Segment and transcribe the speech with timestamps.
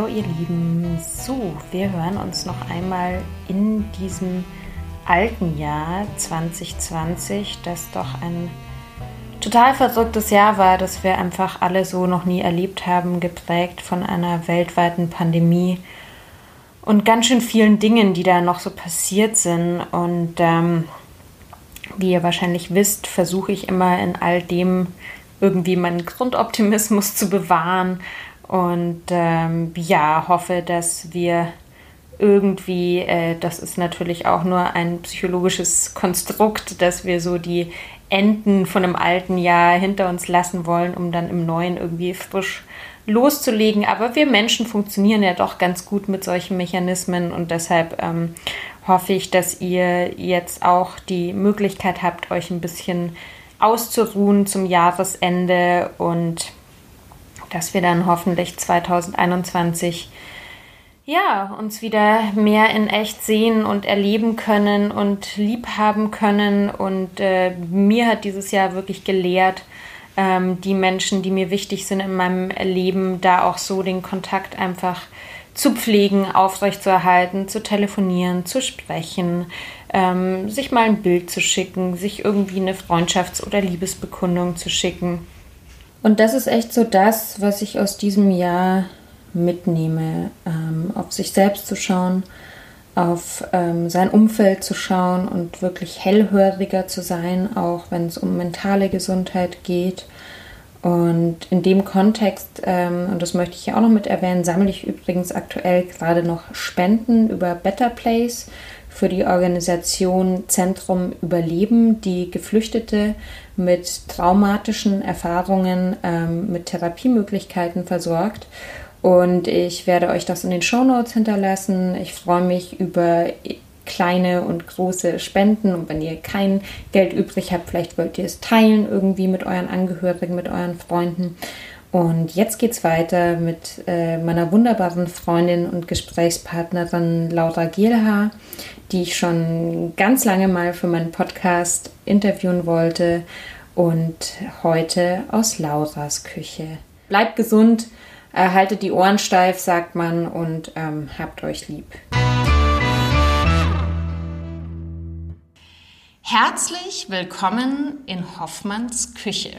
[0.00, 4.44] Hallo ihr Lieben, so, wir hören uns noch einmal in diesem
[5.04, 8.48] alten Jahr 2020, das doch ein
[9.42, 14.02] total verrücktes Jahr war, das wir einfach alle so noch nie erlebt haben, geprägt von
[14.02, 15.78] einer weltweiten Pandemie
[16.80, 19.82] und ganz schön vielen Dingen, die da noch so passiert sind.
[19.92, 20.88] Und ähm,
[21.98, 24.86] wie ihr wahrscheinlich wisst, versuche ich immer in all dem
[25.42, 28.00] irgendwie meinen Grundoptimismus zu bewahren
[28.50, 31.52] und ähm, ja, hoffe, dass wir
[32.18, 37.70] irgendwie, äh, das ist natürlich auch nur ein psychologisches Konstrukt, dass wir so die
[38.08, 42.64] Enden von einem alten Jahr hinter uns lassen wollen, um dann im neuen irgendwie frisch
[43.06, 43.84] loszulegen.
[43.84, 48.34] Aber wir Menschen funktionieren ja doch ganz gut mit solchen Mechanismen und deshalb ähm,
[48.84, 53.14] hoffe ich, dass ihr jetzt auch die Möglichkeit habt, euch ein bisschen
[53.60, 56.52] auszuruhen zum Jahresende und
[57.50, 60.10] dass wir dann hoffentlich 2021
[61.10, 66.70] ja, uns wieder mehr in echt sehen und erleben können und lieb haben können.
[66.70, 69.64] Und äh, mir hat dieses Jahr wirklich gelehrt,
[70.16, 74.58] ähm, die Menschen, die mir wichtig sind in meinem Leben, da auch so den Kontakt
[74.58, 75.02] einfach
[75.54, 79.46] zu pflegen, aufrechtzuerhalten, zu telefonieren, zu sprechen,
[79.92, 85.26] ähm, sich mal ein Bild zu schicken, sich irgendwie eine Freundschafts- oder Liebesbekundung zu schicken.
[86.02, 88.84] Und das ist echt so das, was ich aus diesem Jahr
[89.34, 92.22] mitnehme, ähm, auf sich selbst zu schauen,
[92.94, 98.36] auf ähm, sein Umfeld zu schauen und wirklich hellhöriger zu sein, auch wenn es um
[98.36, 100.06] mentale Gesundheit geht.
[100.82, 104.70] Und in dem Kontext, ähm, und das möchte ich hier auch noch mit erwähnen, sammle
[104.70, 108.46] ich übrigens aktuell gerade noch Spenden über Better Place
[108.90, 113.14] für die Organisation Zentrum Überleben, die Geflüchtete
[113.56, 118.46] mit traumatischen Erfahrungen ähm, mit Therapiemöglichkeiten versorgt.
[119.00, 121.94] Und ich werde euch das in den Show Notes hinterlassen.
[121.94, 123.26] Ich freue mich über
[123.86, 125.74] kleine und große Spenden.
[125.74, 126.60] Und wenn ihr kein
[126.92, 131.36] Geld übrig habt, vielleicht wollt ihr es teilen irgendwie mit euren Angehörigen, mit euren Freunden.
[131.92, 138.30] Und jetzt geht's weiter mit äh, meiner wunderbaren Freundin und Gesprächspartnerin Laura Gielhaar,
[138.92, 143.22] die ich schon ganz lange mal für meinen Podcast interviewen wollte
[143.74, 146.78] und heute aus Lauras Küche.
[147.08, 147.88] Bleibt gesund,
[148.32, 151.86] haltet die Ohren steif, sagt man, und ähm, habt euch lieb.
[156.22, 159.50] Herzlich willkommen in Hoffmanns Küche.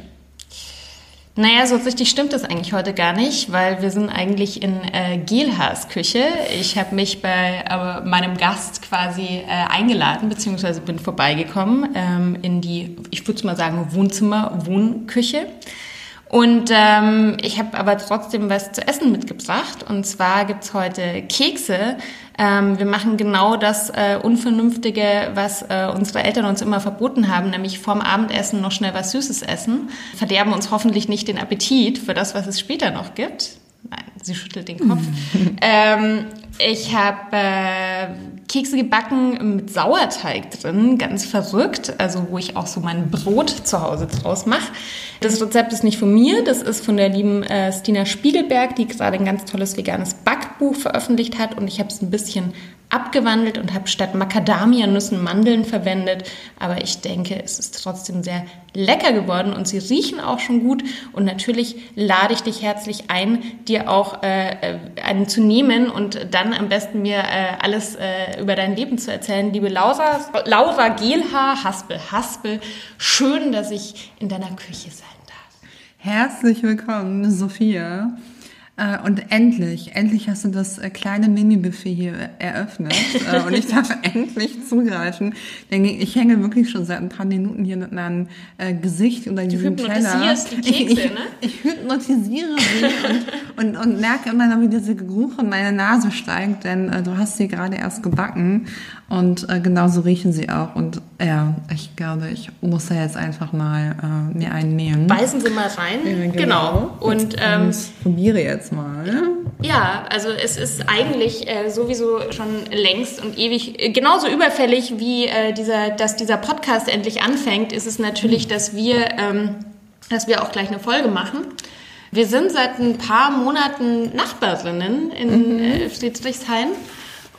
[1.37, 5.17] Naja, so richtig stimmt das eigentlich heute gar nicht, weil wir sind eigentlich in äh,
[5.17, 6.25] Gelhaas Küche.
[6.59, 12.59] Ich habe mich bei äh, meinem Gast quasi äh, eingeladen, beziehungsweise bin vorbeigekommen ähm, in
[12.59, 15.47] die, ich würde mal sagen, Wohnzimmer-Wohnküche.
[16.27, 19.83] Und ähm, ich habe aber trotzdem was zu essen mitgebracht.
[19.87, 21.95] Und zwar gibt's heute Kekse.
[22.41, 27.51] Ähm, wir machen genau das äh, Unvernünftige, was äh, unsere Eltern uns immer verboten haben,
[27.51, 29.89] nämlich vorm Abendessen noch schnell was Süßes essen.
[30.15, 33.60] Verderben uns hoffentlich nicht den Appetit für das, was es später noch gibt.
[34.21, 35.01] Sie schüttelt den Kopf.
[35.61, 36.25] ähm,
[36.59, 38.07] ich habe äh,
[38.47, 43.81] Kekse gebacken mit Sauerteig drin, ganz verrückt, also wo ich auch so mein Brot zu
[43.81, 44.71] Hause draus mache.
[45.21, 48.87] Das Rezept ist nicht von mir, das ist von der lieben äh, Stina Spiegelberg, die
[48.87, 52.53] gerade ein ganz tolles veganes Backbuch veröffentlicht hat und ich habe es ein bisschen
[52.91, 56.29] abgewandelt und habe statt Macadamia-Nüssen Mandeln verwendet.
[56.59, 60.83] Aber ich denke, es ist trotzdem sehr lecker geworden und sie riechen auch schon gut.
[61.13, 66.53] Und natürlich lade ich dich herzlich ein, dir auch äh, einen zu nehmen und dann
[66.53, 69.51] am besten mir äh, alles äh, über dein Leben zu erzählen.
[69.51, 72.59] Liebe Laura, Laura Gelhaar, Haspel, Haspel,
[72.97, 75.71] schön, dass ich in deiner Küche sein darf.
[75.97, 78.11] Herzlich willkommen, Sophia.
[78.77, 82.95] Äh, und endlich, endlich hast du das äh, kleine Mini-Buffet hier eröffnet
[83.31, 85.35] äh, und ich darf endlich zugreifen.
[85.69, 88.27] Denn ich hänge wirklich schon seit ein paar Minuten hier mit meinem
[88.81, 90.35] Gesicht unter diesem Teller.
[90.63, 91.17] Die Kekse, ich, ich, ne?
[91.41, 96.11] ich hypnotisiere sie und, und, und merke immer noch, wie dieser Geruch in meine Nase
[96.11, 98.67] steigt, denn du hast sie gerade erst gebacken
[99.11, 100.73] und äh, genauso riechen sie auch.
[100.75, 105.07] Und ja, ich glaube, ich muss da jetzt einfach mal äh, mir einen nehmen.
[105.07, 105.99] Beißen Sie mal rein.
[106.05, 106.31] Ja, genau.
[106.31, 106.97] genau.
[107.01, 109.29] Und ähm, ich probiere jetzt mal.
[109.61, 115.25] Ja, also es ist eigentlich äh, sowieso schon längst und ewig äh, genauso überfällig wie
[115.25, 119.55] äh, dieser, dass dieser Podcast endlich anfängt, ist es natürlich, dass wir, ähm,
[120.09, 121.45] dass wir auch gleich eine Folge machen.
[122.11, 125.63] Wir sind seit ein paar Monaten Nachbarinnen in mhm.
[125.63, 126.67] äh, Friedrichshain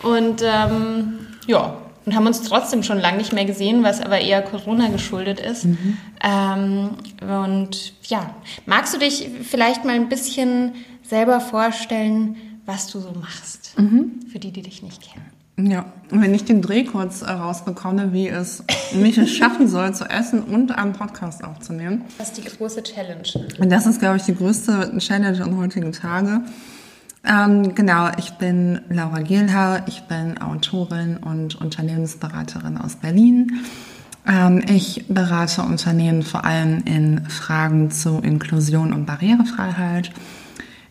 [0.03, 4.43] und ähm, ja, und haben uns trotzdem schon lange nicht mehr gesehen, was aber eher
[4.43, 5.67] Corona geschuldet ist.
[5.67, 5.97] Mhm.
[6.23, 6.91] Ähm,
[7.21, 8.35] und ja,
[8.67, 14.21] magst du dich vielleicht mal ein bisschen selber vorstellen, was du so machst, mhm.
[14.31, 15.27] für die, die dich nicht kennen?
[15.59, 18.65] Ja, und wenn ich den Dreh kurz rausbekomme, wie es
[18.95, 22.03] mich es schaffen soll, zu essen und einen Podcast aufzunehmen.
[22.17, 23.23] Das ist die große Challenge.
[23.59, 26.41] Und das ist, glaube ich, die größte Challenge an heutigen Tage.
[27.25, 33.61] Ähm, genau, ich bin Laura Gehlhauer, ich bin Autorin und Unternehmensberaterin aus Berlin.
[34.27, 40.11] Ähm, ich berate Unternehmen vor allem in Fragen zu Inklusion und Barrierefreiheit.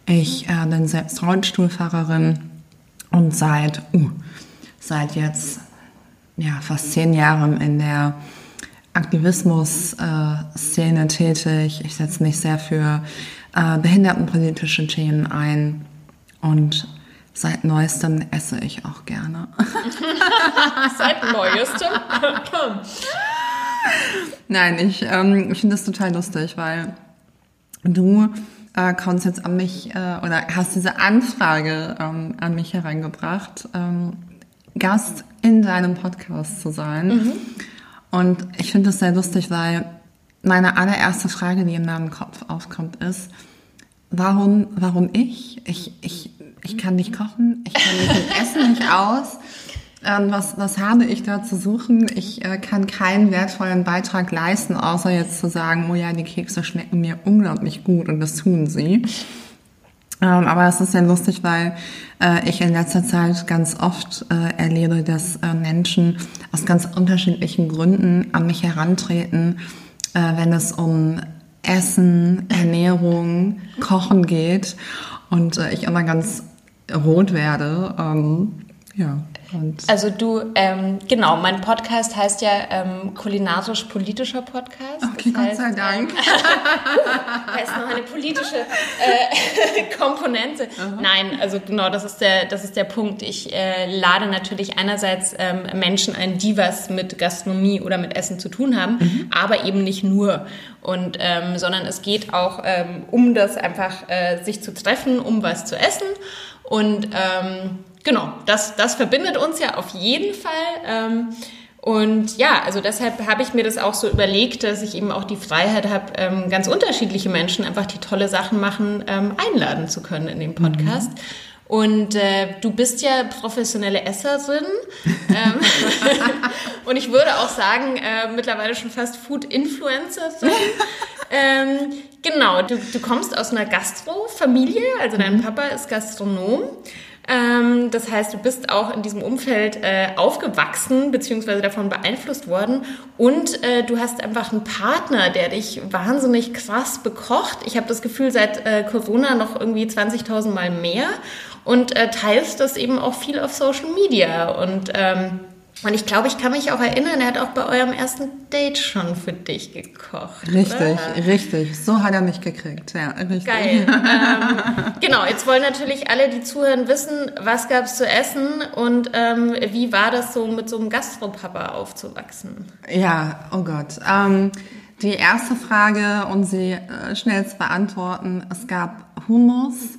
[0.05, 2.39] Ich äh, bin selbst Rollstuhlfahrerin
[3.11, 4.09] und seit, uh,
[4.79, 5.59] seit jetzt
[6.37, 8.15] ja, fast zehn Jahren in der
[8.93, 11.81] Aktivismus-Szene äh, tätig.
[11.85, 13.03] Ich setze mich sehr für
[13.55, 15.85] äh, behindertenpolitische Themen ein
[16.41, 16.87] und
[17.33, 19.47] seit neuestem esse ich auch gerne.
[20.97, 21.87] seit neuestem?
[24.47, 26.95] Nein, ich, ähm, ich finde das total lustig, weil
[27.83, 28.29] du
[28.75, 34.13] äh, jetzt an mich äh, oder hast diese Anfrage ähm, an mich hereingebracht, ähm,
[34.77, 37.07] Gast in deinem Podcast zu sein.
[37.07, 37.31] Mhm.
[38.11, 39.85] Und ich finde das sehr lustig, weil
[40.43, 43.29] meine allererste Frage, die in meinem Kopf aufkommt, ist,
[44.09, 45.61] warum, warum ich?
[45.67, 46.31] Ich, ich,
[46.63, 49.37] ich kann nicht kochen, ich kann mich mit Essen nicht aus.
[50.03, 52.07] Ähm, was, was habe ich da zu suchen?
[52.15, 56.63] Ich äh, kann keinen wertvollen Beitrag leisten, außer jetzt zu sagen, oh ja, die Kekse
[56.63, 59.03] schmecken mir unglaublich gut und das tun sie.
[60.21, 61.75] Ähm, aber es ist sehr lustig, weil
[62.19, 66.17] äh, ich in letzter Zeit ganz oft äh, erlebe, dass äh, Menschen
[66.51, 69.59] aus ganz unterschiedlichen Gründen an mich herantreten,
[70.13, 71.19] äh, wenn es um
[71.63, 74.75] Essen, Ernährung, Kochen geht
[75.29, 76.43] und äh, ich immer ganz
[76.91, 77.95] rot werde.
[77.99, 78.65] Ähm,
[78.95, 79.19] ja.
[79.53, 85.03] Und also du, ähm, genau, mein Podcast heißt ja ähm, kulinarisch-politischer Podcast.
[85.13, 86.13] Okay, das Gott sei Dank.
[87.47, 90.63] da ist noch eine politische äh, Komponente.
[90.63, 93.21] Uh Nein, also genau, das ist der, das ist der Punkt.
[93.21, 98.39] Ich äh, lade natürlich einerseits ähm, Menschen ein, die was mit Gastronomie oder mit Essen
[98.39, 99.29] zu tun haben, mhm.
[99.31, 100.45] aber eben nicht nur.
[100.81, 105.43] Und, ähm, sondern es geht auch ähm, um das einfach, äh, sich zu treffen, um
[105.43, 106.07] was zu essen.
[106.71, 110.51] Und ähm, genau, das, das verbindet uns ja auf jeden Fall.
[110.87, 111.29] Ähm,
[111.81, 115.25] und ja, also deshalb habe ich mir das auch so überlegt, dass ich eben auch
[115.25, 120.01] die Freiheit habe, ähm, ganz unterschiedliche Menschen einfach die tolle Sachen machen, ähm, einladen zu
[120.01, 121.11] können in den Podcast.
[121.11, 121.21] Mhm.
[121.71, 124.65] Und äh, du bist ja professionelle Esserin.
[125.29, 125.53] ähm,
[126.85, 130.51] und ich würde auch sagen, äh, mittlerweile schon fast Food-Influencerin.
[131.31, 135.43] ähm, genau, du, du kommst aus einer Gastro-Familie, also dein mhm.
[135.43, 136.63] Papa ist Gastronom.
[137.25, 142.81] Ähm, das heißt, du bist auch in diesem Umfeld äh, aufgewachsen beziehungsweise davon beeinflusst worden
[143.17, 147.59] und äh, du hast einfach einen Partner, der dich wahnsinnig krass bekocht.
[147.65, 151.05] Ich habe das Gefühl, seit äh, Corona noch irgendwie 20.000 Mal mehr
[151.63, 155.39] und äh, teilst das eben auch viel auf Social Media und ähm,
[155.83, 158.77] und ich glaube, ich kann mich auch erinnern, er hat auch bei eurem ersten Date
[158.77, 160.47] schon für dich gekocht.
[160.47, 161.25] Richtig, oder?
[161.25, 161.83] richtig.
[161.83, 162.93] So hat er mich gekriegt.
[162.93, 163.45] Ja, richtig.
[163.45, 163.87] Geil.
[163.89, 169.09] ähm, genau, jetzt wollen natürlich alle, die zuhören, wissen, was gab es zu essen und
[169.13, 172.67] ähm, wie war das so, mit so einem Gastropapa aufzuwachsen?
[172.87, 173.99] Ja, oh Gott.
[174.07, 174.51] Ähm,
[175.01, 179.97] die erste Frage, um sie äh, schnell zu beantworten, es gab Hummus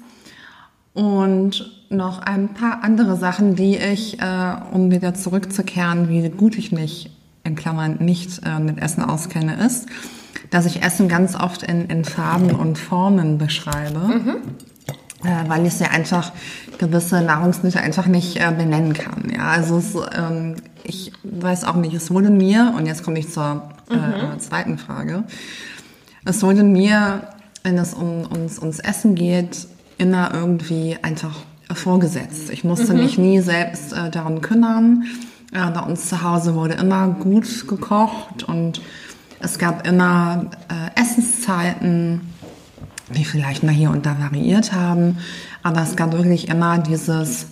[0.95, 6.73] und noch ein paar andere Sachen, die ich, äh, um wieder zurückzukehren, wie gut ich
[6.73, 7.11] mich
[7.45, 9.87] in Klammern nicht äh, mit Essen auskenne, ist,
[10.51, 13.99] dass ich Essen ganz oft in, in Farben und Formen beschreibe.
[13.99, 14.37] Mhm.
[15.25, 16.33] Äh, weil ich sehr einfach
[16.79, 19.31] gewisse Nahrungsmittel einfach nicht äh, benennen kann.
[19.33, 23.31] Ja, also es, ähm, ich weiß auch nicht, es wurde mir, und jetzt komme ich
[23.31, 24.41] zur äh, mhm.
[24.41, 25.23] zweiten Frage,
[26.25, 27.29] es wurde mir,
[27.63, 29.69] wenn es um, ums, ums Essen geht,
[30.03, 31.37] immer irgendwie einfach
[31.73, 32.51] vorgesetzt.
[32.51, 35.05] Ich musste mich nie selbst äh, darum kümmern.
[35.53, 38.83] Äh, bei uns zu Hause wurde immer gut gekocht und
[39.41, 42.21] es gab immer äh, Essenszeiten,
[43.15, 45.19] die vielleicht mal hier und da variiert haben,
[45.63, 47.47] aber es gab wirklich immer dieses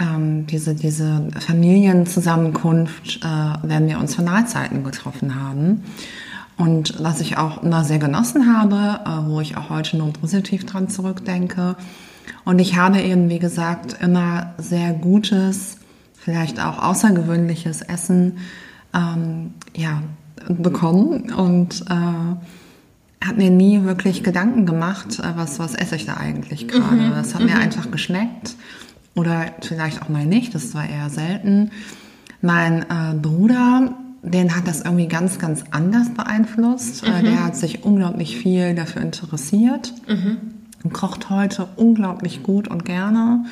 [0.00, 3.28] ähm, diese, diese Familienzusammenkunft, äh,
[3.62, 5.84] wenn wir uns für Mahlzeiten getroffen haben.
[6.56, 10.64] Und was ich auch immer sehr genossen habe, äh, wo ich auch heute nur positiv
[10.64, 11.76] dran zurückdenke.
[12.44, 15.78] Und ich habe eben, wie gesagt, immer sehr gutes,
[16.14, 18.38] vielleicht auch außergewöhnliches Essen
[18.94, 20.02] ähm, ja,
[20.48, 26.16] bekommen und äh, hat mir nie wirklich Gedanken gemacht, äh, was, was esse ich da
[26.16, 26.96] eigentlich gerade.
[26.96, 27.10] Mhm.
[27.10, 27.62] Das hat mir mhm.
[27.62, 28.54] einfach geschmeckt
[29.14, 31.70] oder vielleicht auch mal nicht, das war eher selten.
[32.42, 37.04] Mein äh, Bruder, den hat das irgendwie ganz, ganz anders beeinflusst.
[37.04, 37.24] Äh, mhm.
[37.24, 40.38] der hat sich unglaublich viel dafür interessiert mhm.
[40.82, 43.44] und kocht heute unglaublich gut und gerne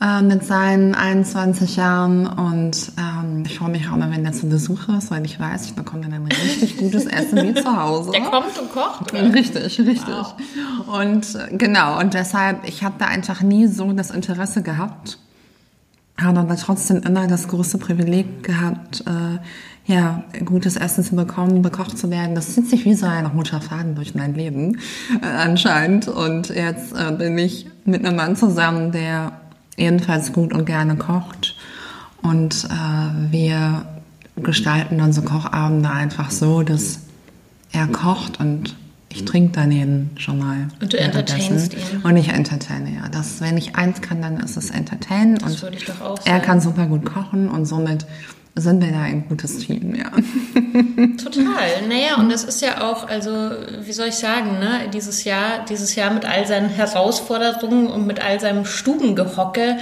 [0.00, 4.48] äh, mit seinen 21 Jahren und ähm, ich freue mich auch immer, wenn er zu
[4.48, 8.10] Besuch ist, weil ich weiß, ich bekomme dann ein richtig gutes Essen wie zu Hause.
[8.10, 9.12] Der kommt und kocht?
[9.12, 9.32] Oder?
[9.32, 10.06] Richtig, richtig.
[10.08, 11.00] Wow.
[11.00, 15.18] Und äh, genau, und deshalb, ich habe da einfach nie so das Interesse gehabt,
[16.20, 19.38] habe aber trotzdem immer das große Privileg gehabt, äh,
[19.86, 22.34] ja, gutes Essen zu bekommen, bekocht zu werden.
[22.34, 24.78] Das zieht sich wie so ein roter Faden durch mein Leben
[25.22, 26.08] äh, anscheinend.
[26.08, 29.32] Und jetzt äh, bin ich mit einem Mann zusammen, der
[29.76, 31.56] jedenfalls gut und gerne kocht.
[32.22, 33.84] Und äh, wir
[34.36, 37.00] gestalten so Kochabende einfach so, dass
[37.72, 38.74] er kocht und
[39.10, 40.68] ich trinke daneben schon mal.
[40.80, 42.00] Und du entertainst ihn.
[42.02, 43.08] Und ich entertaine, ja.
[43.10, 45.36] Das, wenn ich eins kann, dann ist es entertainen.
[45.36, 46.30] Das und würde ich doch auch sagen.
[46.30, 48.06] Er kann super gut kochen und somit
[48.56, 50.04] sind wir da ein gutes Team, ja.
[51.16, 51.88] Total.
[51.88, 53.50] Naja, und das ist ja auch, also,
[53.82, 58.24] wie soll ich sagen, ne, dieses Jahr, dieses Jahr mit all seinen Herausforderungen und mit
[58.24, 59.78] all seinem Stubengehocke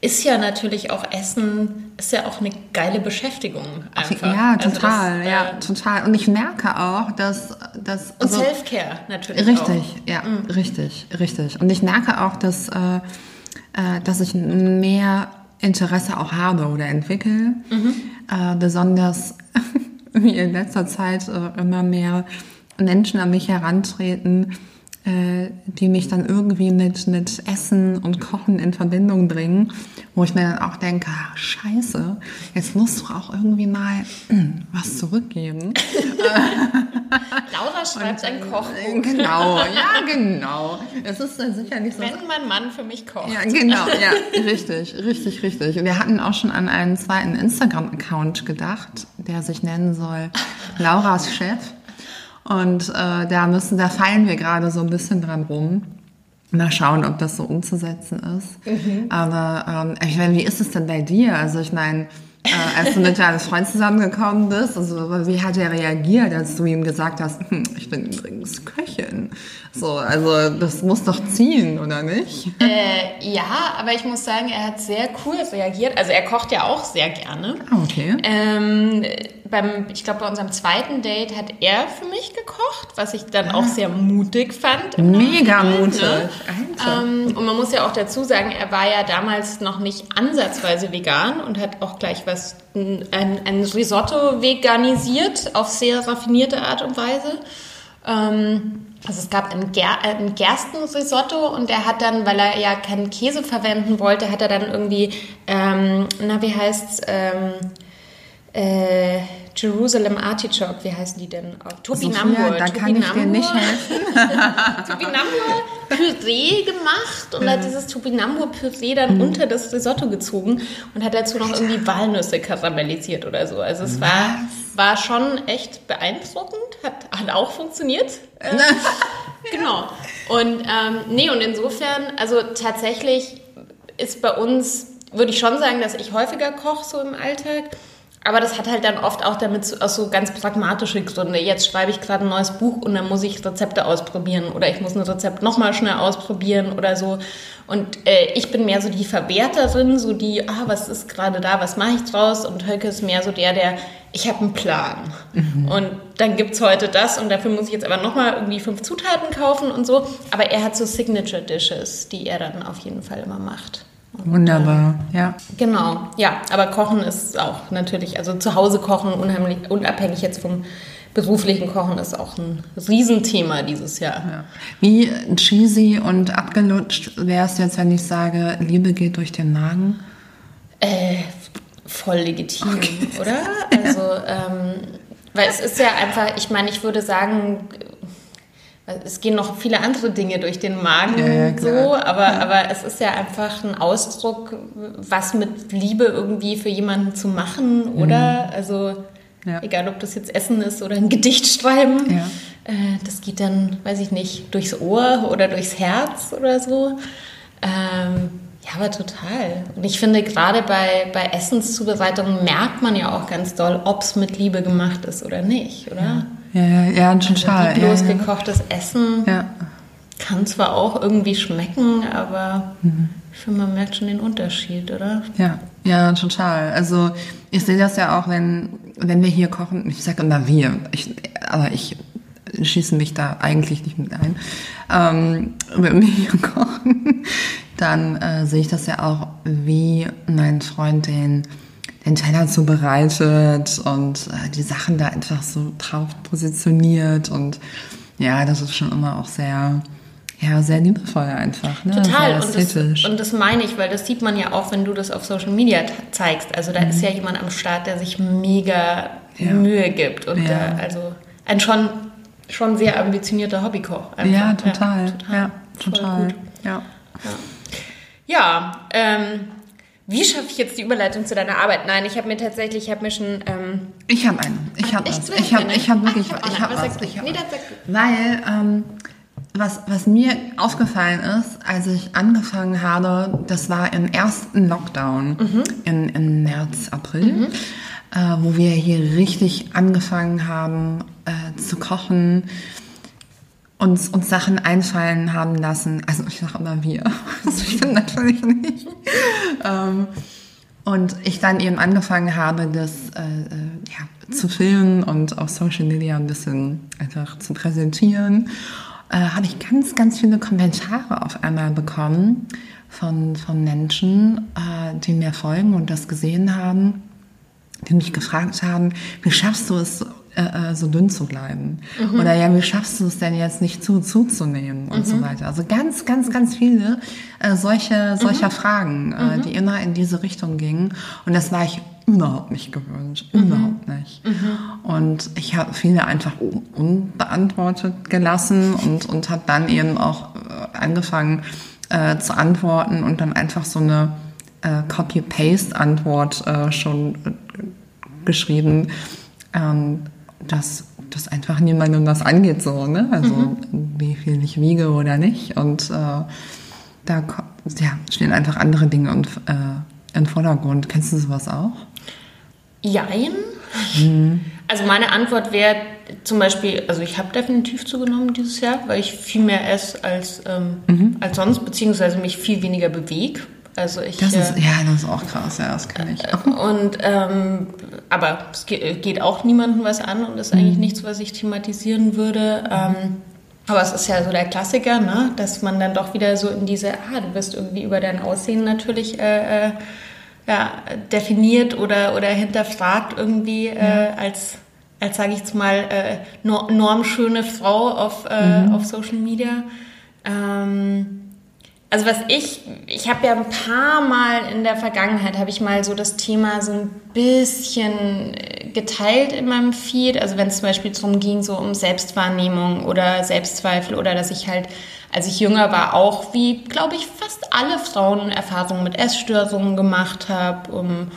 [0.00, 3.64] ist ja natürlich auch Essen, ist ja auch eine geile Beschäftigung
[3.94, 4.34] einfach.
[4.34, 6.04] Ja, total, also das, ja, äh, total.
[6.04, 10.08] Und ich merke auch, dass, dass und also, Selfcare natürlich Richtig, auch.
[10.08, 10.50] ja, mhm.
[10.50, 11.60] richtig, richtig.
[11.60, 15.28] Und ich merke auch, dass, äh, äh dass ich mehr
[15.66, 17.54] Interesse auch habe oder entwickle.
[17.70, 17.94] Mhm.
[18.30, 19.36] Äh, besonders
[20.12, 22.24] wie in letzter Zeit äh, immer mehr
[22.78, 24.52] Menschen an mich herantreten,
[25.06, 29.72] die mich dann irgendwie mit, mit Essen und Kochen in Verbindung bringen,
[30.16, 32.16] wo ich mir dann auch denke, ah, scheiße,
[32.54, 34.34] jetzt musst du auch irgendwie mal äh,
[34.72, 35.74] was zurückgeben.
[37.52, 38.74] Laura schreibt und, ein Kochbuch.
[38.76, 40.80] Äh, genau, ja, genau.
[41.04, 42.00] Es ist dann sicherlich so.
[42.00, 43.32] Wenn mein Mann für mich kocht.
[43.32, 45.78] Ja, genau, ja, richtig, richtig, richtig.
[45.78, 50.30] Und wir hatten auch schon an einen zweiten Instagram-Account gedacht, der sich nennen soll
[50.78, 51.75] Lauras Chef.
[52.48, 55.82] Und äh, da müssen, da feilen wir gerade so ein bisschen dran rum.
[56.52, 58.66] Mal schauen, ob das so umzusetzen ist.
[58.66, 59.06] Mhm.
[59.08, 61.36] Aber ähm, ich meine, wie ist es denn bei dir?
[61.36, 62.06] Also ich meine,
[62.46, 66.64] äh, als du mit deinem Freund zusammengekommen bist, also wie hat er reagiert, als du
[66.64, 69.30] ihm gesagt hast, hm, ich bin übrigens Köchin?
[69.72, 72.48] So, also das muss doch ziehen, oder nicht?
[72.60, 75.98] Äh, ja, aber ich muss sagen, er hat sehr cool reagiert.
[75.98, 77.56] Also er kocht ja auch sehr gerne.
[77.70, 78.16] Ah, okay.
[78.22, 79.04] Ähm,
[79.50, 83.50] beim, ich glaube, bei unserem zweiten Date hat er für mich gekocht, was ich dann
[83.50, 83.54] ah.
[83.54, 84.98] auch sehr mutig fand.
[84.98, 86.02] Mega mutig.
[86.02, 86.28] Ne?
[86.86, 90.92] Ähm, und man muss ja auch dazu sagen, er war ja damals noch nicht ansatzweise
[90.92, 96.96] vegan und hat auch gleich was, ein, ein Risotto veganisiert auf sehr raffinierte Art und
[96.96, 97.38] Weise.
[98.06, 102.74] Ähm, also es gab ein, Ger ein Gerstenrisotto und er hat dann, weil er ja
[102.74, 105.12] keinen Käse verwenden wollte, hat er dann irgendwie,
[105.46, 107.52] ähm, na wie heißt's, ähm,
[108.56, 109.20] äh,
[109.54, 111.56] Jerusalem Artichoke, wie heißen die denn?
[111.82, 112.56] Topinambur.
[112.58, 113.96] da kann ich dir nicht helfen.
[114.86, 119.20] Topinambur Püree gemacht und hat dieses Topinambur Püree dann mhm.
[119.22, 120.62] unter das Risotto gezogen
[120.94, 123.60] und hat dazu noch irgendwie Walnüsse karamellisiert oder so.
[123.60, 124.40] Also es war,
[124.74, 128.12] war schon echt beeindruckend, hat, hat auch funktioniert.
[128.40, 128.56] Äh,
[129.50, 129.88] genau.
[130.28, 133.40] Und ähm, nee, und insofern, also tatsächlich
[133.96, 137.70] ist bei uns, würde ich schon sagen, dass ich häufiger koche so im Alltag.
[138.26, 141.38] Aber das hat halt dann oft auch damit aus so ganz pragmatische Gründe.
[141.38, 144.80] Jetzt schreibe ich gerade ein neues Buch und dann muss ich Rezepte ausprobieren oder ich
[144.80, 147.18] muss ein Rezept nochmal schnell ausprobieren oder so.
[147.68, 151.60] Und äh, ich bin mehr so die Verwerterin, so die, ah, was ist gerade da,
[151.60, 152.44] was mache ich draus?
[152.44, 153.78] Und Höcke ist mehr so der, der,
[154.10, 155.12] ich habe einen Plan.
[155.32, 155.68] Mhm.
[155.70, 158.82] Und dann gibt es heute das und dafür muss ich jetzt aber nochmal irgendwie fünf
[158.82, 160.04] Zutaten kaufen und so.
[160.32, 163.85] Aber er hat so Signature Dishes, die er dann auf jeden Fall immer macht.
[164.24, 165.34] Wunderbar, ja.
[165.56, 166.40] Genau, ja.
[166.52, 170.64] Aber Kochen ist auch natürlich, also zu Hause kochen, unheimlich, unabhängig jetzt vom
[171.16, 174.16] beruflichen Kochen ist auch ein Riesenthema dieses Jahr.
[174.16, 174.44] Ja.
[174.80, 180.00] Wie cheesy und abgelutscht wärst du jetzt, wenn ich sage, Liebe geht durch den Magen?
[180.80, 181.16] Äh,
[181.86, 183.08] voll legitim, okay.
[183.18, 183.38] oder?
[183.82, 184.74] Also, ähm,
[185.32, 187.60] weil es ist ja einfach, ich meine, ich würde sagen,
[189.04, 192.38] es gehen noch viele andere Dinge durch den Magen ja, ja, so, aber, ja.
[192.38, 197.94] aber es ist ja einfach ein Ausdruck, was mit Liebe irgendwie für jemanden zu machen,
[197.94, 198.46] oder?
[198.46, 198.52] Mhm.
[198.54, 199.04] Also
[199.62, 202.20] egal, ob das jetzt Essen ist oder ein Gedicht schreiben,
[202.64, 202.72] äh,
[203.04, 206.98] das geht dann, weiß ich nicht, durchs Ohr oder durchs Herz oder so.
[207.62, 208.30] Ähm,
[208.64, 209.64] ja, aber total.
[209.76, 214.16] Und ich finde, gerade bei, bei Essenszubereitungen merkt man ja auch ganz doll, ob es
[214.16, 216.26] mit Liebe gemacht ist oder nicht, oder?
[216.52, 217.68] Ja, ja, ja, total.
[217.68, 218.12] Also lieblos ja, ja.
[218.14, 219.44] gekochtes Essen ja.
[220.18, 223.10] kann zwar auch irgendwie schmecken, aber mhm.
[223.32, 225.22] ich finde, man merkt schon den Unterschied, oder?
[225.36, 226.72] Ja, ja, total.
[226.72, 227.10] Also
[227.50, 229.88] ich sehe das ja auch, wenn, wenn wir hier kochen.
[229.88, 231.14] Ich sage immer wir, ich,
[231.48, 231.96] aber ich
[232.60, 234.36] schieße mich da eigentlich nicht mit ein.
[234.90, 237.24] Ähm, wenn wir hier kochen,
[237.76, 241.42] dann äh, sehe ich das ja auch, wie mein Freund den,
[242.06, 247.28] den Teller zubereitet und äh, die Sachen da einfach so drauf positioniert.
[247.28, 247.58] Und
[248.18, 249.82] ja, das ist schon immer auch sehr,
[250.40, 251.84] ja, sehr liebevoll einfach.
[251.84, 251.96] Ne?
[251.96, 252.40] Total.
[252.40, 255.10] Und das, und das, meine ich, weil das sieht man ja auch, wenn du das
[255.10, 255.80] auf Social Media
[256.12, 256.56] zeigst.
[256.56, 256.90] Also da mhm.
[256.90, 259.50] ist ja jemand am Start, der sich mega ja.
[259.50, 260.48] Mühe gibt und ja.
[260.48, 261.12] der, also
[261.44, 261.88] ein schon,
[262.48, 264.16] schon sehr ambitionierter Hobbykoch.
[264.16, 264.32] Einfach.
[264.32, 265.06] Ja, total.
[265.06, 265.30] Ja, total.
[265.32, 266.28] Ja, total.
[266.62, 266.82] Ja.
[267.24, 267.30] ja.
[268.28, 269.40] Ja, ähm,
[270.08, 271.86] wie schaffe ich jetzt die Überleitung zu deiner Arbeit?
[271.86, 273.42] Nein, ich habe mir tatsächlich, ich habe mir schon.
[273.46, 274.70] Ähm, ich habe einen.
[274.76, 275.28] Ich habe was.
[275.30, 276.28] Ich habe ich hab wirklich.
[276.32, 277.02] Ach, ich habe was.
[277.02, 277.92] Ich hab nee, was.
[277.92, 278.84] Weil ähm,
[279.54, 285.64] was, was mir aufgefallen ist, als ich angefangen habe, das war im ersten Lockdown mhm.
[285.84, 287.46] in, in März, April, mhm.
[288.14, 292.44] äh, wo wir hier richtig angefangen haben äh, zu kochen
[293.78, 296.02] uns, uns Sachen einfallen haben lassen.
[296.06, 297.04] Also ich sage immer wir.
[297.44, 298.88] Also ich bin natürlich nicht.
[299.64, 300.08] Ähm,
[300.84, 303.56] und ich dann eben angefangen habe, das äh, äh,
[303.90, 308.50] ja, zu filmen und auf Social Media ein bisschen einfach zu präsentieren,
[309.10, 312.46] äh, habe ich ganz, ganz viele Kommentare auf einmal bekommen
[312.88, 317.02] von, von Menschen, äh, die mir folgen und das gesehen haben,
[317.88, 320.04] die mich gefragt haben, wie schaffst du es,
[320.36, 321.78] äh, äh, so dünn zu bleiben?
[321.98, 322.20] Mhm.
[322.20, 325.04] Oder ja, wie schaffst du es denn jetzt nicht zu zuzunehmen und mhm.
[325.04, 325.46] so weiter?
[325.46, 327.00] Also ganz, ganz, ganz viele
[327.38, 328.52] äh, solche, solcher mhm.
[328.52, 329.42] Fragen, äh, mhm.
[329.42, 330.94] die immer in diese Richtung gingen.
[331.24, 333.26] Und das war ich überhaupt nicht gewöhnt.
[333.32, 333.42] Mhm.
[333.42, 334.24] Überhaupt nicht.
[334.24, 334.58] Mhm.
[334.84, 336.32] Und ich habe viele einfach
[336.74, 341.42] unbeantwortet gelassen und, und habe dann eben auch äh, angefangen
[341.88, 344.12] äh, zu antworten und dann einfach so eine
[344.62, 347.32] äh, Copy-Paste-Antwort äh, schon äh,
[348.24, 348.88] geschrieben.
[349.52, 350.02] Ähm,
[350.46, 353.08] dass das einfach niemandem das angeht, so, ne?
[353.10, 353.56] Also mhm.
[353.98, 355.56] wie viel ich wiege oder nicht.
[355.56, 355.94] Und äh,
[357.04, 357.24] da
[357.78, 360.88] ja, stehen einfach andere Dinge und, äh, im Vordergrund.
[360.88, 361.72] Kennst du sowas auch?
[362.82, 363.32] Jein.
[363.98, 364.40] Mhm.
[364.68, 365.76] Also meine Antwort wäre
[366.24, 370.42] zum Beispiel, also ich habe definitiv zugenommen dieses Jahr, weil ich viel mehr esse als,
[370.46, 371.16] ähm, mhm.
[371.20, 373.40] als sonst, beziehungsweise mich viel weniger bewege.
[373.76, 376.24] Also ich, das ist, äh, ja, das ist auch krass, ja, das kenne ich.
[376.24, 377.66] Äh, und, ähm,
[378.08, 380.80] aber es geht auch niemandem was an und ist eigentlich mhm.
[380.80, 382.64] nichts, was ich thematisieren würde.
[382.70, 383.16] Ähm,
[383.68, 385.32] aber es ist ja so der Klassiker, ne?
[385.36, 388.64] dass man dann doch wieder so in diese, ah, du wirst irgendwie über dein Aussehen
[388.64, 389.70] natürlich äh, äh,
[390.46, 390.70] ja,
[391.12, 394.54] definiert oder, oder hinterfragt irgendwie äh, als,
[395.00, 398.74] als sage ich jetzt mal, äh, normschöne Frau auf, äh, mhm.
[398.74, 399.64] auf Social Media.
[400.24, 401.25] Ähm,
[401.96, 405.82] also was ich, ich habe ja ein paar Mal in der Vergangenheit, habe ich mal
[405.82, 410.20] so das Thema so ein bisschen äh, geteilt in meinem Feed.
[410.20, 414.46] Also wenn es zum Beispiel darum ging, so um Selbstwahrnehmung oder Selbstzweifel oder dass ich
[414.46, 414.68] halt,
[415.10, 420.28] als ich jünger war, auch wie, glaube ich, fast alle Frauen Erfahrungen mit Essstörungen gemacht
[420.28, 420.70] habe.
[420.72, 421.10] Um,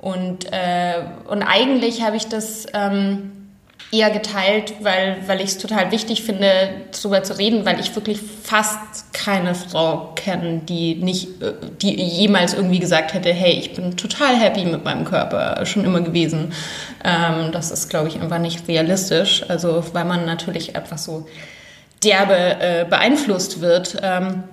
[0.00, 2.66] und, äh, und eigentlich habe ich das...
[2.74, 3.43] Ähm,
[3.92, 6.50] eher geteilt, weil, weil ich es total wichtig finde,
[6.92, 12.54] darüber zu reden, weil ich wirklich fast keine Frau kenne, die nicht, äh, die jemals
[12.54, 16.52] irgendwie gesagt hätte, hey, ich bin total happy mit meinem Körper, schon immer gewesen.
[17.04, 19.44] Ähm, das ist, glaube ich, einfach nicht realistisch.
[19.48, 21.26] Also, weil man natürlich einfach so
[22.02, 23.96] derbe äh, beeinflusst wird.
[24.02, 24.44] Ähm,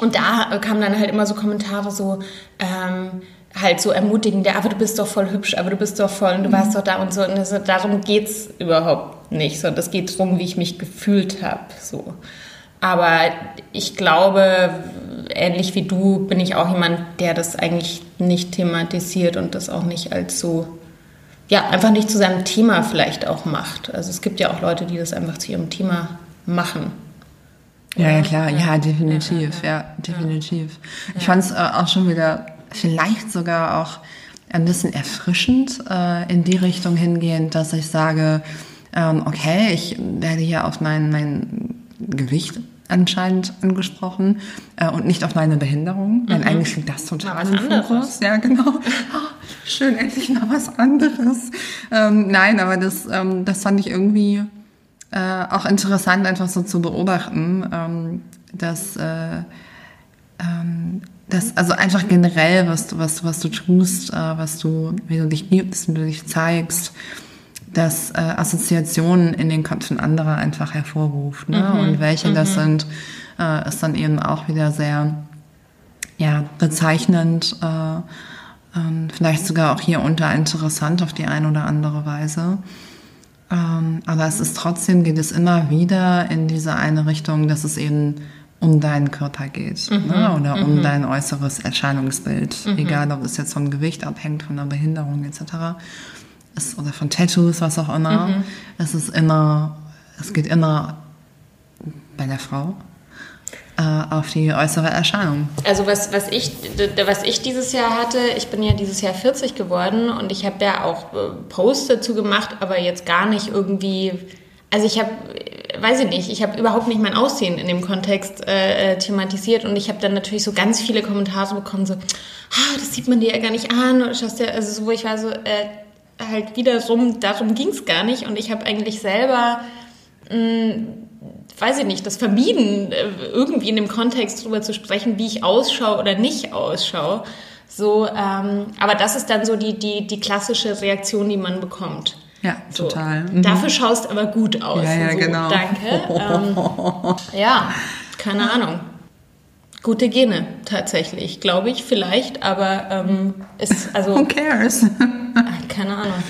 [0.00, 2.20] und da kamen dann halt immer so Kommentare so,
[2.58, 3.22] ähm,
[3.60, 6.42] halt so ermutigend, aber du bist doch voll hübsch, aber du bist doch voll und
[6.44, 6.54] du mhm.
[6.54, 7.24] warst doch da und so.
[7.24, 11.42] Und das, darum geht es überhaupt nicht, sondern es geht darum, wie ich mich gefühlt
[11.42, 11.60] habe.
[11.80, 12.14] So.
[12.80, 13.18] Aber
[13.72, 14.70] ich glaube,
[15.34, 19.84] ähnlich wie du, bin ich auch jemand, der das eigentlich nicht thematisiert und das auch
[19.84, 20.78] nicht als so
[21.52, 23.94] ja, einfach nicht zu seinem Thema vielleicht auch macht.
[23.94, 26.92] Also es gibt ja auch Leute, die das einfach zu ihrem Thema machen.
[27.94, 30.78] Ja, ja, klar, ja, definitiv, ja, definitiv.
[31.14, 34.00] Ich fand es äh, auch schon wieder vielleicht sogar auch
[34.50, 38.42] ein bisschen erfrischend äh, in die Richtung hingehend, dass ich sage,
[38.94, 44.40] ähm, okay, ich werde hier auf mein, mein Gewicht anscheinend angesprochen
[44.76, 48.20] äh, und nicht auf meine Behinderung, weil eigentlich liegt das total im Fokus.
[48.20, 48.64] Ja, genau.
[48.68, 49.28] Oh,
[49.64, 51.50] schön, endlich mal was anderes.
[51.90, 54.42] Ähm, nein, aber das, ähm, das fand ich irgendwie
[55.10, 59.42] äh, auch interessant, einfach so zu beobachten, ähm, dass, äh,
[61.32, 65.26] dass also einfach generell, was du, was, was du tust, äh, was du, wie du
[65.26, 66.92] dich gibst, wie du dich zeigst,
[67.72, 71.48] dass äh, Assoziationen in den Köpfen anderer einfach hervorruft.
[71.48, 71.72] Ne?
[71.72, 72.86] Und welche das sind,
[73.38, 75.14] äh, ist dann eben auch wieder sehr
[76.18, 82.04] ja, bezeichnend, äh, ähm, vielleicht sogar auch hier unter interessant auf die eine oder andere
[82.04, 82.58] Weise.
[83.50, 87.78] Ähm, aber es ist trotzdem, geht es immer wieder in diese eine Richtung, dass es
[87.78, 88.16] eben
[88.62, 90.34] um deinen Körper geht ne?
[90.38, 95.24] oder um dein äußeres Erscheinungsbild, egal ob es jetzt vom Gewicht abhängt, von der Behinderung
[95.24, 95.76] etc.
[96.56, 98.42] Ist, oder von Tattoos, was auch immer.
[98.78, 99.76] Es ist immer,
[100.20, 100.98] es geht immer
[102.16, 102.76] bei der Frau
[103.78, 105.48] äh, auf die äußere Erscheinung.
[105.64, 106.52] Also was, was, ich,
[107.06, 110.64] was ich dieses Jahr hatte, ich bin ja dieses Jahr 40 geworden und ich habe
[110.64, 114.12] ja auch äh, Posts dazu gemacht, aber jetzt gar nicht irgendwie,
[114.70, 115.10] also ich habe,
[115.78, 119.64] weiß ich nicht, ich habe überhaupt nicht mein Aussehen in dem Kontext äh, äh, thematisiert
[119.64, 123.20] und ich habe dann natürlich so ganz viele Kommentare bekommen, so, ah, das sieht man
[123.20, 125.68] dir ja gar nicht an oder schaust dir, also so, wo ich war so, äh,
[126.30, 129.60] halt wiederum, darum ging es gar nicht und ich habe eigentlich selber
[131.58, 135.44] weiß ich nicht, das vermieden, äh, irgendwie in dem Kontext drüber zu sprechen, wie ich
[135.44, 137.24] ausschaue oder nicht ausschaue.
[137.68, 142.16] So, ähm, aber das ist dann so die, die, die klassische Reaktion, die man bekommt.
[142.42, 142.88] Ja, So.
[142.88, 143.24] total.
[143.24, 143.42] Mhm.
[143.42, 144.82] Dafür schaust aber gut aus.
[144.84, 145.48] Ja, ja, so, genau.
[145.48, 146.02] Danke.
[146.08, 147.72] Ähm, ja,
[148.18, 148.80] keine Ahnung.
[149.82, 154.84] Gute Gene, tatsächlich, glaube ich, vielleicht, aber ähm, ist, also, Who cares?
[155.34, 156.22] Ah, keine Ahnung.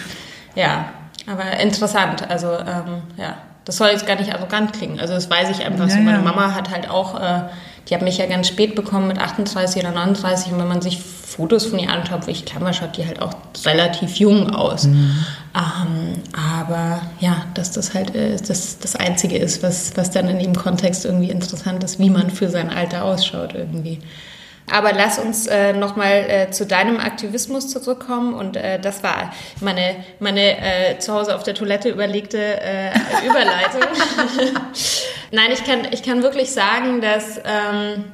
[0.55, 0.87] Ja,
[1.27, 2.29] aber interessant.
[2.31, 4.99] Also, ähm, ja, das soll jetzt gar nicht arrogant klingen.
[5.01, 6.01] Also, das weiß ich einfach Ja, so.
[6.01, 6.23] Meine ja.
[6.25, 7.43] Mama hat halt auch, äh,
[7.89, 10.53] die hat mich ja ganz spät bekommen mit 38 oder 39.
[10.53, 13.33] Und wenn man sich Fotos von ihr anschaut, wo ich war, schaut die halt auch
[13.65, 14.85] relativ jung aus.
[14.85, 15.25] Mhm.
[15.55, 16.23] Ähm,
[16.61, 20.55] aber ja, dass das halt äh, das, das Einzige ist, was, was dann in dem
[20.55, 23.99] Kontext irgendwie interessant ist, wie man für sein Alter ausschaut irgendwie.
[24.71, 28.35] Aber lass uns äh, nochmal äh, zu deinem Aktivismus zurückkommen.
[28.35, 32.91] Und äh, das war meine, meine äh, zu Hause auf der Toilette überlegte äh,
[33.27, 33.83] Überleitung.
[35.31, 38.05] Nein, ich kann, ich kann wirklich sagen, dass ähm,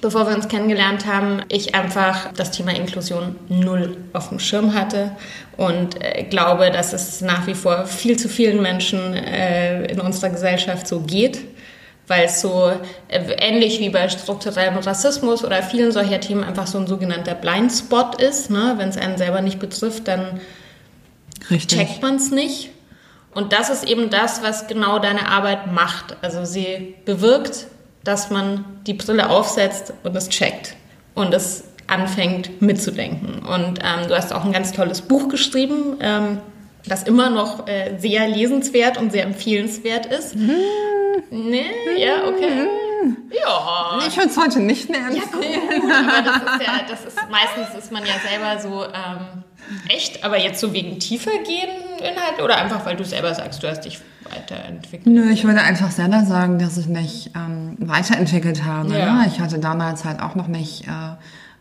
[0.00, 5.12] bevor wir uns kennengelernt haben, ich einfach das Thema Inklusion null auf dem Schirm hatte
[5.56, 10.30] und äh, glaube, dass es nach wie vor viel zu vielen Menschen äh, in unserer
[10.30, 11.40] Gesellschaft so geht
[12.10, 12.72] weil es so
[13.08, 18.20] äh, ähnlich wie bei strukturellem Rassismus oder vielen solcher Themen einfach so ein sogenannter Blindspot
[18.20, 18.50] ist.
[18.50, 18.74] Ne?
[18.76, 20.40] Wenn es einen selber nicht betrifft, dann
[21.48, 21.78] Richtig.
[21.78, 22.70] checkt man es nicht.
[23.32, 26.16] Und das ist eben das, was genau deine Arbeit macht.
[26.20, 27.68] Also sie bewirkt,
[28.02, 30.74] dass man die Brille aufsetzt und es checkt
[31.14, 33.38] und es anfängt mitzudenken.
[33.46, 36.38] Und ähm, du hast auch ein ganz tolles Buch geschrieben, ähm,
[36.86, 40.34] das immer noch äh, sehr lesenswert und sehr empfehlenswert ist.
[41.30, 41.64] Nee,
[41.98, 42.66] ja, okay.
[43.32, 43.98] Ja.
[44.06, 45.80] Ich würde es heute nicht mehr Ja, empfehlen.
[45.80, 49.44] gut, aber das ist ja, das ist, meistens ist man ja selber so ähm,
[49.88, 53.80] echt, aber jetzt so wegen tiefergehenden Inhalten oder einfach, weil du selber sagst, du hast
[53.82, 55.06] dich weiterentwickelt.
[55.06, 58.96] Nö, ich würde einfach selber sagen, dass ich mich ähm, weiterentwielt habe.
[58.96, 59.14] Ja.
[59.14, 59.24] Ne?
[59.28, 60.90] Ich hatte damals halt auch noch nicht äh,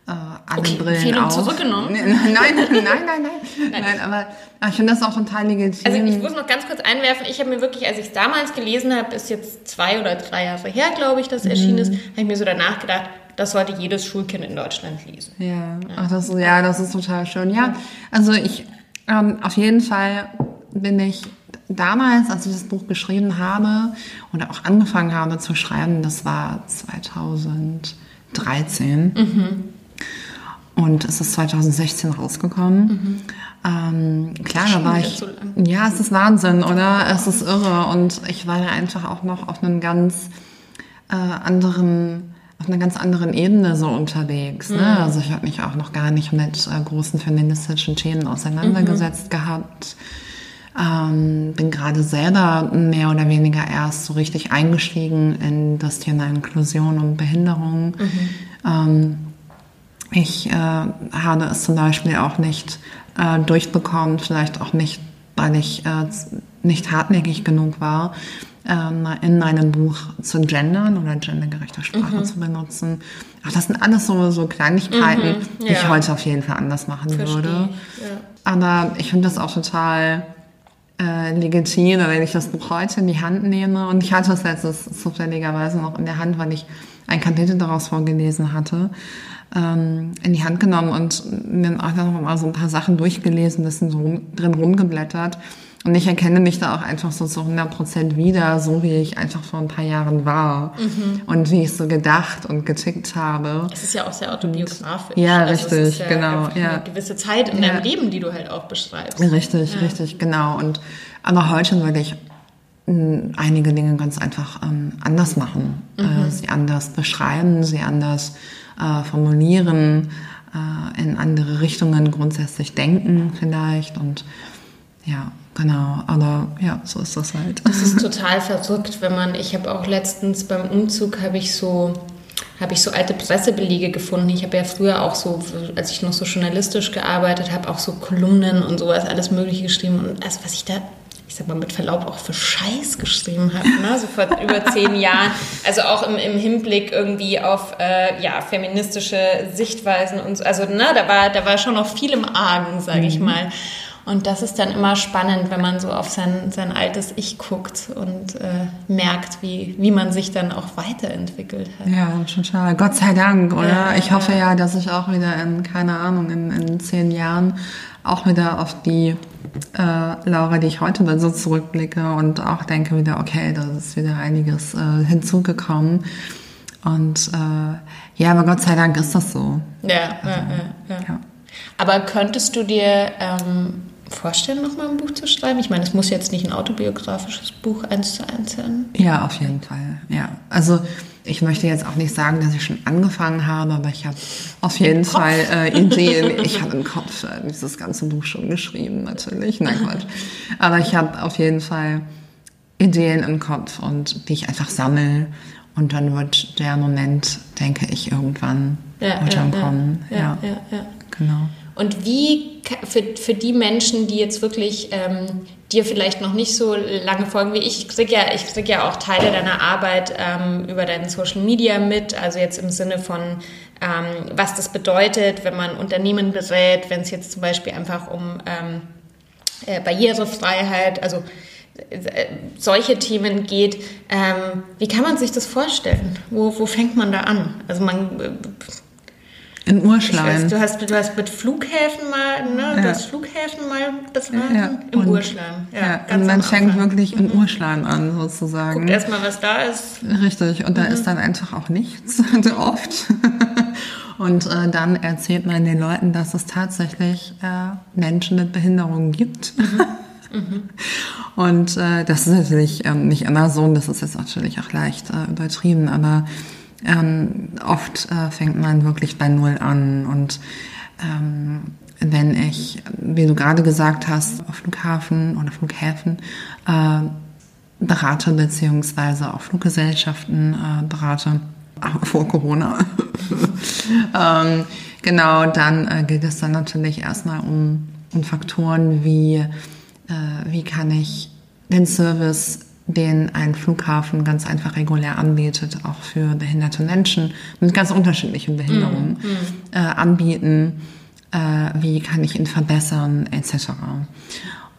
[0.09, 1.33] äh, alle Okay, Empfehlung auf.
[1.35, 1.93] zurückgenommen?
[1.93, 3.81] Nee, Nein, nein, nein, nein, nein.
[3.83, 4.25] nein aber,
[4.69, 5.79] ich finde das auch total legitim.
[5.85, 8.53] Also ich muss noch ganz kurz einwerfen, ich habe mir wirklich, als ich es damals
[8.53, 11.91] gelesen habe, ist jetzt zwei oder drei Jahre her, glaube ich, dass es erschienen ist,
[11.91, 15.33] habe ich mir so danach gedacht, das sollte jedes Schulkind in Deutschland lesen.
[15.37, 17.53] Ja, Ach, das, ist- ja, das ist total schön.
[17.53, 17.73] Ja,
[18.11, 18.65] also ich,
[19.07, 20.29] ähm, auf jeden Fall
[20.73, 21.21] bin ich
[21.69, 23.93] damals, als ich das Buch geschrieben habe
[24.33, 26.63] oder auch angefangen habe zu schreiben, das war
[28.33, 29.73] 2013.
[30.79, 33.21] Und es ist 2016 rausgekommen.
[33.65, 35.17] Ähm, klar, da war ich.
[35.17, 35.27] so.
[35.57, 37.05] Ja, es ist Wahnsinn, oder?
[37.11, 37.87] Es ist irre.
[37.87, 40.29] Und ich war ja einfach auch noch auf einem ganz
[41.11, 44.69] äh, anderen, auf einer ganz anderen Ebene so unterwegs.
[44.69, 44.99] Ne?
[45.01, 49.97] Also ich habe mich auch noch gar nicht mit äh, großen feministischen Themen auseinandergesetzt gehabt.
[50.79, 56.99] Ähm, bin gerade selber mehr oder weniger erst so richtig eingestiegen in das Thema Inklusion
[56.99, 57.95] und Behinderung.
[58.65, 59.17] Ähm,
[60.11, 62.79] ich äh, habe es zum Beispiel auch nicht
[63.17, 64.99] äh, durchbekommen, vielleicht auch nicht,
[65.35, 66.07] weil ich äh,
[66.63, 68.13] nicht hartnäckig genug war,
[68.67, 72.25] ähm, in meinem Buch zu gendern oder gendergerechte Sprache mhm.
[72.25, 73.01] zu benutzen.
[73.45, 75.67] Ach, das sind alles so, so Kleinigkeiten, mhm, ja.
[75.67, 77.35] die ich heute auf jeden Fall anders machen Verstehe.
[77.35, 77.69] würde.
[78.01, 78.07] Ja.
[78.43, 80.23] Aber ich finde das auch total
[80.99, 83.87] äh, legitim, wenn ich das Buch heute in die Hand nehme.
[83.87, 86.65] Und ich hatte es letztes zufälligerweise noch in der Hand, weil ich
[87.07, 88.89] ein Kapitel daraus vorgelesen hatte,
[89.55, 93.63] ähm, in die Hand genommen und mir auch noch mal so ein paar Sachen durchgelesen,
[93.63, 95.37] das sind so rum, drin rumgeblättert.
[95.85, 99.17] Und ich erkenne mich da auch einfach so zu 100 Prozent wieder, so wie ich
[99.17, 100.73] einfach vor ein paar Jahren war.
[100.77, 101.21] Mhm.
[101.25, 103.67] Und wie ich so gedacht und getickt habe.
[103.71, 105.15] Es ist ja auch sehr autobiografisch.
[105.15, 106.49] Ja, also richtig, ja genau.
[106.53, 106.71] Ja.
[106.71, 107.69] Eine gewisse Zeit in ja.
[107.69, 109.21] deinem Leben, die du halt auch beschreibst.
[109.21, 109.79] Richtig, ja.
[109.79, 110.57] richtig, genau.
[110.57, 110.81] Und
[111.23, 112.15] aber heute würde ich
[112.85, 115.81] hm, einige Dinge ganz einfach ähm, anders machen.
[115.97, 116.27] Mhm.
[116.27, 118.33] Äh, sie anders beschreiben, sie anders
[118.79, 120.09] äh, formulieren,
[120.53, 124.25] äh, in andere Richtungen grundsätzlich denken vielleicht und
[125.05, 126.03] ja, genau.
[126.07, 127.61] Aber ja, so ist das halt.
[127.65, 131.93] Das ist total verrückt, wenn man, ich habe auch letztens beim Umzug, habe ich so
[132.59, 134.29] habe ich so alte Pressebelege gefunden.
[134.29, 135.41] Ich habe ja früher auch so,
[135.75, 139.99] als ich noch so journalistisch gearbeitet habe, auch so Kolumnen und sowas, alles Mögliche geschrieben.
[139.99, 140.81] Und das, was ich da
[141.29, 143.99] ich sag mal mit Verlaub auch für Scheiß geschrieben habe, ne?
[143.99, 145.29] so vor über zehn Jahren.
[145.63, 150.43] Also auch im, im Hinblick irgendwie auf äh, ja, feministische Sichtweisen und so.
[150.43, 153.05] Also ne, da war, da war schon noch viel im Argen, sage mhm.
[153.05, 153.51] ich mal.
[154.05, 157.91] Und das ist dann immer spannend, wenn man so auf sein, sein altes Ich guckt
[157.93, 161.87] und äh, merkt, wie, wie man sich dann auch weiterentwickelt hat.
[161.87, 162.73] Ja, total.
[162.73, 163.67] Gott sei Dank, oder?
[163.67, 167.59] Ja, ich hoffe ja, dass ich auch wieder in, keine Ahnung, in, in zehn Jahren
[168.03, 169.15] auch wieder auf die
[169.77, 174.17] äh, Laura, die ich heute so zurückblicke und auch denke wieder, okay, da ist wieder
[174.17, 176.05] einiges äh, hinzugekommen.
[176.83, 179.59] Und äh, ja, aber Gott sei Dank ist das so.
[179.81, 181.19] Ja, also, ja, ja, ja,
[181.77, 185.59] Aber könntest du dir ähm, vorstellen, nochmal ein Buch zu schreiben?
[185.59, 188.85] Ich meine, es muss jetzt nicht ein autobiografisches Buch eins zu eins sein.
[188.95, 190.01] Ja, auf jeden Fall.
[190.07, 190.79] Ja, also
[191.29, 194.17] ich möchte jetzt auch nicht sagen, dass ich schon angefangen habe, aber ich habe
[194.61, 195.05] auf jeden.
[195.05, 196.39] Fall äh, Ideen.
[196.43, 199.59] Ich habe im Kopf äh, dieses ganze Buch schon geschrieben, natürlich.
[199.59, 200.05] Nein, Quatsch.
[200.57, 202.01] Aber ich habe auf jeden Fall
[202.77, 205.27] Ideen im Kopf und die ich einfach sammle.
[205.75, 210.05] Und dann wird der Moment, denke ich, irgendwann ja, ja, kommen.
[210.09, 210.85] Ja, ja, ja, ja.
[211.17, 211.49] Genau.
[211.75, 216.75] Und wie für, für die Menschen, die jetzt wirklich ähm, dir vielleicht noch nicht so
[216.75, 220.85] lange folgen wie ich, ich kriege ja, krieg ja auch Teile deiner Arbeit ähm, über
[220.85, 223.37] deinen Social Media mit, also jetzt im Sinne von,
[223.81, 228.39] ähm, was das bedeutet, wenn man Unternehmen berät, wenn es jetzt zum Beispiel einfach um
[228.47, 228.81] ähm,
[229.67, 231.23] äh, Barrierefreiheit, also
[231.89, 232.25] äh,
[232.57, 233.77] solche Themen geht.
[234.09, 236.17] Ähm, wie kann man sich das vorstellen?
[236.29, 237.61] Wo, wo fängt man da an?
[237.67, 238.31] Also man äh,
[239.65, 240.43] in Urschleim.
[240.43, 242.75] Weiß, du, hast, du hast mit Flughäfen mal, ne?
[242.75, 242.81] Ja.
[242.81, 244.53] Du hast Flughäfen mal befragt?
[244.55, 245.67] Ja, Im und, Urschleim.
[245.71, 247.39] Ja, ja und man fängt wirklich in mhm.
[247.39, 248.79] Urschleim an, sozusagen.
[248.79, 249.99] Guckt erstmal, was da ist.
[250.21, 250.65] Richtig.
[250.65, 250.93] Und da mhm.
[250.93, 252.21] ist dann einfach auch nichts,
[252.57, 253.07] oft.
[254.19, 259.57] Und äh, dann erzählt man den Leuten, dass es tatsächlich äh, Menschen mit Behinderungen gibt.
[259.57, 259.81] Mhm.
[260.31, 260.69] Mhm.
[261.35, 265.09] Und äh, das ist natürlich ähm, nicht immer so, das ist jetzt natürlich auch leicht
[265.09, 266.25] äh, übertrieben, aber
[266.85, 270.39] ähm, oft äh, fängt man wirklich bei Null an und
[271.01, 271.61] ähm,
[271.99, 276.17] wenn ich, wie du gerade gesagt hast, auf Flughafen oder Flughäfen
[276.65, 277.01] äh,
[277.79, 281.41] berate beziehungsweise auch Fluggesellschaften äh, berate,
[282.03, 282.79] vor Corona.
[284.17, 284.65] ähm,
[285.01, 289.45] genau, dann äh, geht es dann natürlich erstmal um, um Faktoren wie, äh,
[290.45, 291.31] wie kann ich
[291.69, 292.59] den Service
[292.89, 299.19] den ein Flughafen ganz einfach regulär anbietet, auch für behinderte Menschen mit ganz unterschiedlichen Behinderungen
[299.21, 299.75] mm, mm.
[299.75, 300.81] Äh, anbieten,
[301.31, 301.37] äh,
[301.79, 303.73] wie kann ich ihn verbessern, etc.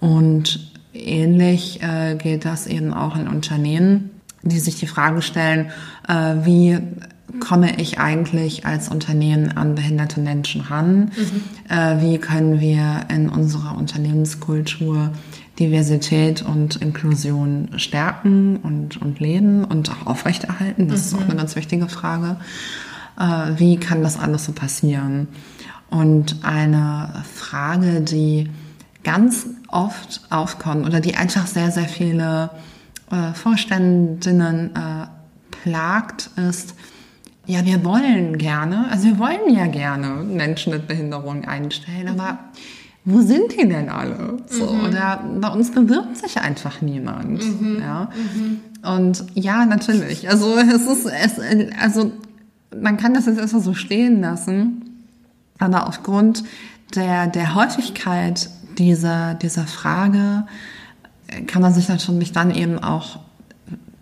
[0.01, 4.11] Und ähnlich äh, geht das eben auch in Unternehmen,
[4.43, 5.71] die sich die Frage stellen,
[6.09, 6.79] äh, wie
[7.39, 11.13] komme ich eigentlich als Unternehmen an behinderte Menschen ran?
[11.17, 11.43] Mhm.
[11.69, 15.13] Äh, wie können wir in unserer Unternehmenskultur
[15.61, 20.89] Diversität und Inklusion stärken und, und leben und auch aufrechterhalten?
[20.89, 21.07] Das mhm.
[21.07, 21.39] ist auch eine mhm.
[21.39, 22.37] ganz wichtige Frage.
[23.19, 25.29] Äh, wie kann das alles so passieren?
[25.91, 28.49] Und eine Frage, die
[29.05, 32.51] ganz oft aufkommt oder die einfach sehr, sehr viele
[33.11, 35.07] äh, Vorständinnen äh,
[35.51, 36.75] plagt, ist,
[37.47, 42.39] ja, wir wollen gerne, also wir wollen ja gerne Menschen mit Behinderung einstellen, aber
[43.05, 44.39] wo sind die denn alle?
[44.47, 44.85] So, mhm.
[44.85, 47.43] Oder bei uns bewirbt sich einfach niemand.
[47.61, 47.81] Mhm.
[47.81, 48.11] Ja?
[48.15, 48.61] Mhm.
[48.83, 50.29] Und ja, natürlich.
[50.29, 51.41] Also es ist, es,
[51.81, 52.13] also
[52.79, 54.83] man kann das jetzt erstmal so stehen lassen.
[55.59, 56.45] Aber aufgrund
[56.95, 60.45] der, der Häufigkeit dieser, dieser Frage
[61.47, 63.21] kann man sich natürlich dann eben auch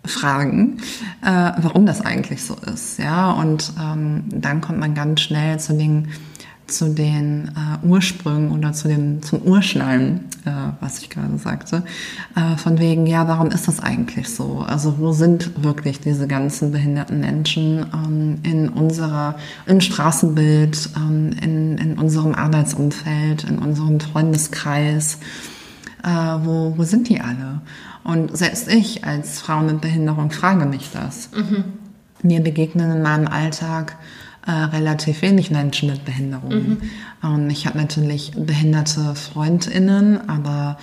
[0.05, 0.77] fragen,
[1.21, 2.99] äh, warum das eigentlich so ist.
[2.99, 6.09] Ja, und ähm, dann kommt man ganz schnell zu den
[6.71, 11.83] zu den äh, Ursprüngen oder zu dem, zum Urschleim, äh, was ich gerade sagte,
[12.35, 14.63] äh, von wegen, ja, warum ist das eigentlich so?
[14.67, 21.77] Also wo sind wirklich diese ganzen behinderten Menschen ähm, in unserer, im Straßenbild, ähm, in,
[21.77, 25.19] in unserem Arbeitsumfeld, in unserem Freundeskreis?
[26.03, 27.61] Äh, wo, wo sind die alle?
[28.03, 31.29] Und selbst ich als Frau mit Behinderung frage mich das.
[31.35, 31.65] Mhm.
[32.23, 33.97] Mir begegnen in meinem Alltag
[34.49, 36.81] äh, relativ wenig Menschen mit Behinderungen.
[37.21, 37.29] Mhm.
[37.29, 40.79] Und ich habe natürlich behinderte Freundinnen, aber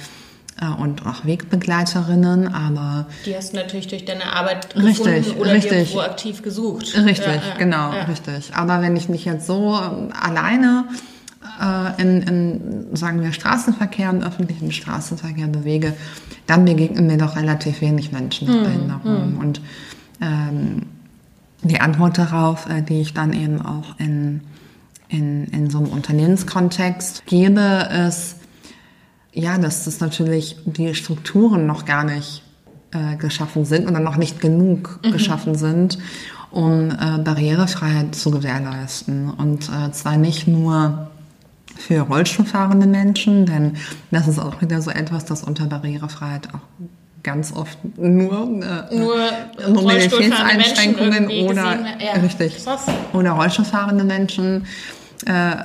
[0.61, 5.52] äh, und auch Wegbegleiterinnen, aber die hast du natürlich durch deine Arbeit gefunden richtig, oder
[5.52, 6.96] richtig, dir proaktiv gesucht.
[6.96, 8.05] Richtig, ja, genau, ja.
[8.05, 8.55] richtig.
[8.55, 10.85] Aber wenn ich mich jetzt so alleine
[11.61, 15.92] äh, in, in, sagen wir, Straßenverkehr, im öffentlichen Straßenverkehr bewege,
[16.46, 19.33] dann begegnen mir doch relativ wenig Menschen mit hm, Behinderungen.
[19.33, 19.38] Hm.
[19.38, 19.61] Und
[20.20, 20.83] ähm,
[21.68, 24.42] die Antwort darauf, äh, die ich dann eben auch in,
[25.09, 28.37] in, in so einem Unternehmenskontext gebe, ist,
[29.33, 32.42] ja, dass das natürlich die Strukturen noch gar nicht
[32.92, 35.12] äh, geschaffen sind oder noch nicht genug mhm.
[35.12, 35.98] geschaffen sind,
[36.50, 39.31] um äh, Barrierefreiheit zu gewährleisten.
[39.31, 41.11] Und äh, zwar nicht nur
[41.76, 43.76] für Rollstuhlfahrende Menschen, denn
[44.11, 46.61] das ist auch wieder so etwas, das unter Barrierefreiheit auch
[47.27, 49.17] ganz oft nur, äh, nur
[49.69, 52.87] Mobilitätseinschränkungen oder ja, richtig krass.
[53.12, 54.65] oder Rollstuhlfahrende Menschen
[55.27, 55.57] äh,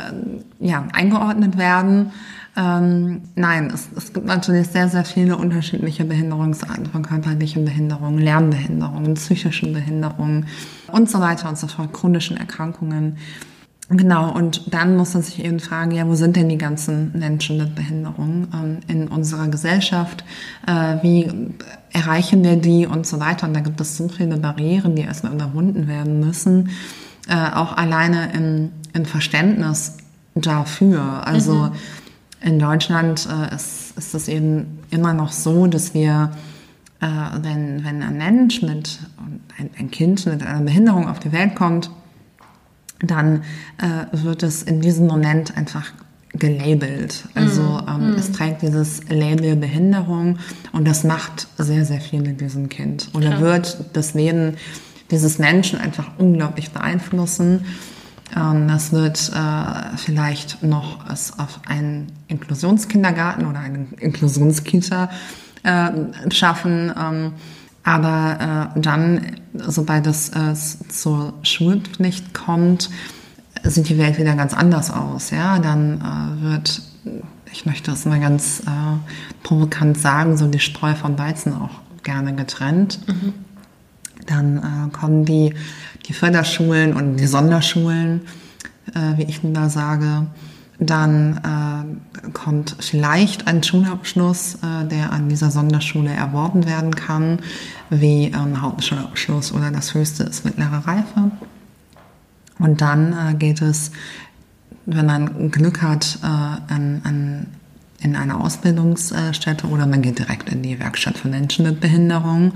[0.60, 2.12] ja, eingeordnet werden.
[2.58, 9.14] Ähm, nein, es, es gibt natürlich sehr, sehr viele unterschiedliche Behinderungsarten von körperlichen Behinderungen, Lernbehinderungen,
[9.14, 10.48] psychischen Behinderungen
[10.92, 13.18] und so weiter und so fort, chronischen Erkrankungen.
[13.94, 17.58] Genau, und dann muss man sich eben fragen, ja, wo sind denn die ganzen Menschen
[17.58, 20.24] mit Behinderung ähm, in unserer Gesellschaft?
[20.66, 21.30] Äh, wie
[21.92, 23.48] erreichen wir die und so weiter?
[23.48, 26.70] Und da gibt es so viele Barrieren, die erstmal überwunden werden müssen.
[27.28, 29.98] Äh, auch alleine im, im Verständnis
[30.36, 31.28] dafür.
[31.28, 31.72] Also mhm.
[32.40, 36.32] in Deutschland äh, ist, ist es eben immer noch so, dass wir
[37.02, 37.08] äh,
[37.42, 39.00] wenn, wenn ein Mensch mit,
[39.58, 41.92] ein, ein Kind mit einer Behinderung auf die Welt kommt,
[43.02, 43.44] dann
[43.78, 45.92] äh, wird es in diesem Moment einfach
[46.34, 47.26] gelabelt.
[47.36, 48.16] Also mm, ähm, mm.
[48.16, 50.40] es trägt dieses Label Behinderung
[50.72, 53.10] und das macht sehr, sehr viel mit diesem Kind.
[53.14, 53.40] Oder ja.
[53.42, 54.56] wird das Leben
[55.10, 57.66] dieses Menschen einfach unglaublich beeinflussen.
[58.36, 65.10] Ähm, das wird äh, vielleicht noch es auf einen Inklusionskindergarten oder eine Inklusionskita
[65.64, 65.92] äh,
[66.32, 66.94] schaffen.
[66.98, 67.34] Ähm,
[67.84, 70.54] aber äh, dann, sobald es äh,
[70.90, 72.90] zur Schulpflicht kommt,
[73.64, 75.32] sieht die Welt wieder ganz anders aus.
[75.32, 76.82] Ja, dann äh, wird,
[77.52, 82.36] ich möchte es mal ganz äh, provokant sagen, so die Streu vom Weizen auch gerne
[82.36, 83.00] getrennt.
[83.08, 83.34] Mhm.
[84.28, 85.56] Dann äh, kommen die,
[86.08, 88.22] die Förderschulen und die Sonderschulen,
[88.94, 90.28] äh, wie ich lieber sage,
[90.82, 91.38] dann
[92.26, 97.38] äh, kommt vielleicht ein Schulabschluss, äh, der an dieser Sonderschule erworben werden kann,
[97.92, 101.32] wie ein ähm, Hauptschulabschluss oder das höchste ist mittlere Reife.
[102.58, 103.92] Und dann äh, geht es,
[104.88, 107.48] wenn man Glück hat, äh, an, an,
[108.00, 112.54] in eine Ausbildungsstätte oder man geht direkt in die Werkstatt für Menschen mit Behinderung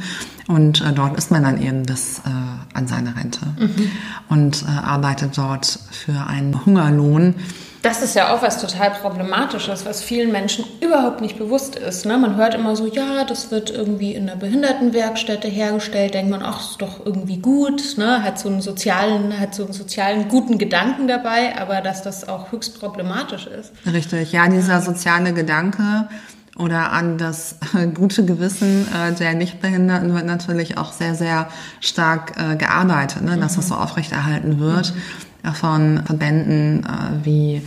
[0.48, 2.32] und äh, dort ist man dann eben bis äh,
[2.74, 3.92] an seine Rente mhm.
[4.30, 7.36] und äh, arbeitet dort für einen Hungerlohn
[7.86, 12.06] das ist ja auch was total Problematisches, was vielen Menschen überhaupt nicht bewusst ist.
[12.08, 12.18] Ne?
[12.18, 16.72] Man hört immer so, ja, das wird irgendwie in einer Behindertenwerkstätte hergestellt, denkt man, ach,
[16.72, 18.24] ist doch irgendwie gut, ne?
[18.24, 22.52] hat so einen sozialen, hat so einen sozialen guten Gedanken dabei, aber dass das auch
[22.52, 23.72] höchst problematisch ist.
[23.86, 26.08] Richtig, ja, dieser soziale Gedanke
[26.58, 27.58] oder an das
[27.94, 31.50] gute Gewissen äh, der Nichtbehinderten wird natürlich auch sehr, sehr
[31.82, 33.38] stark äh, gearbeitet, ne?
[33.38, 33.58] dass mhm.
[33.58, 34.96] das so aufrechterhalten wird.
[34.96, 37.62] Mhm von Verbänden äh, wie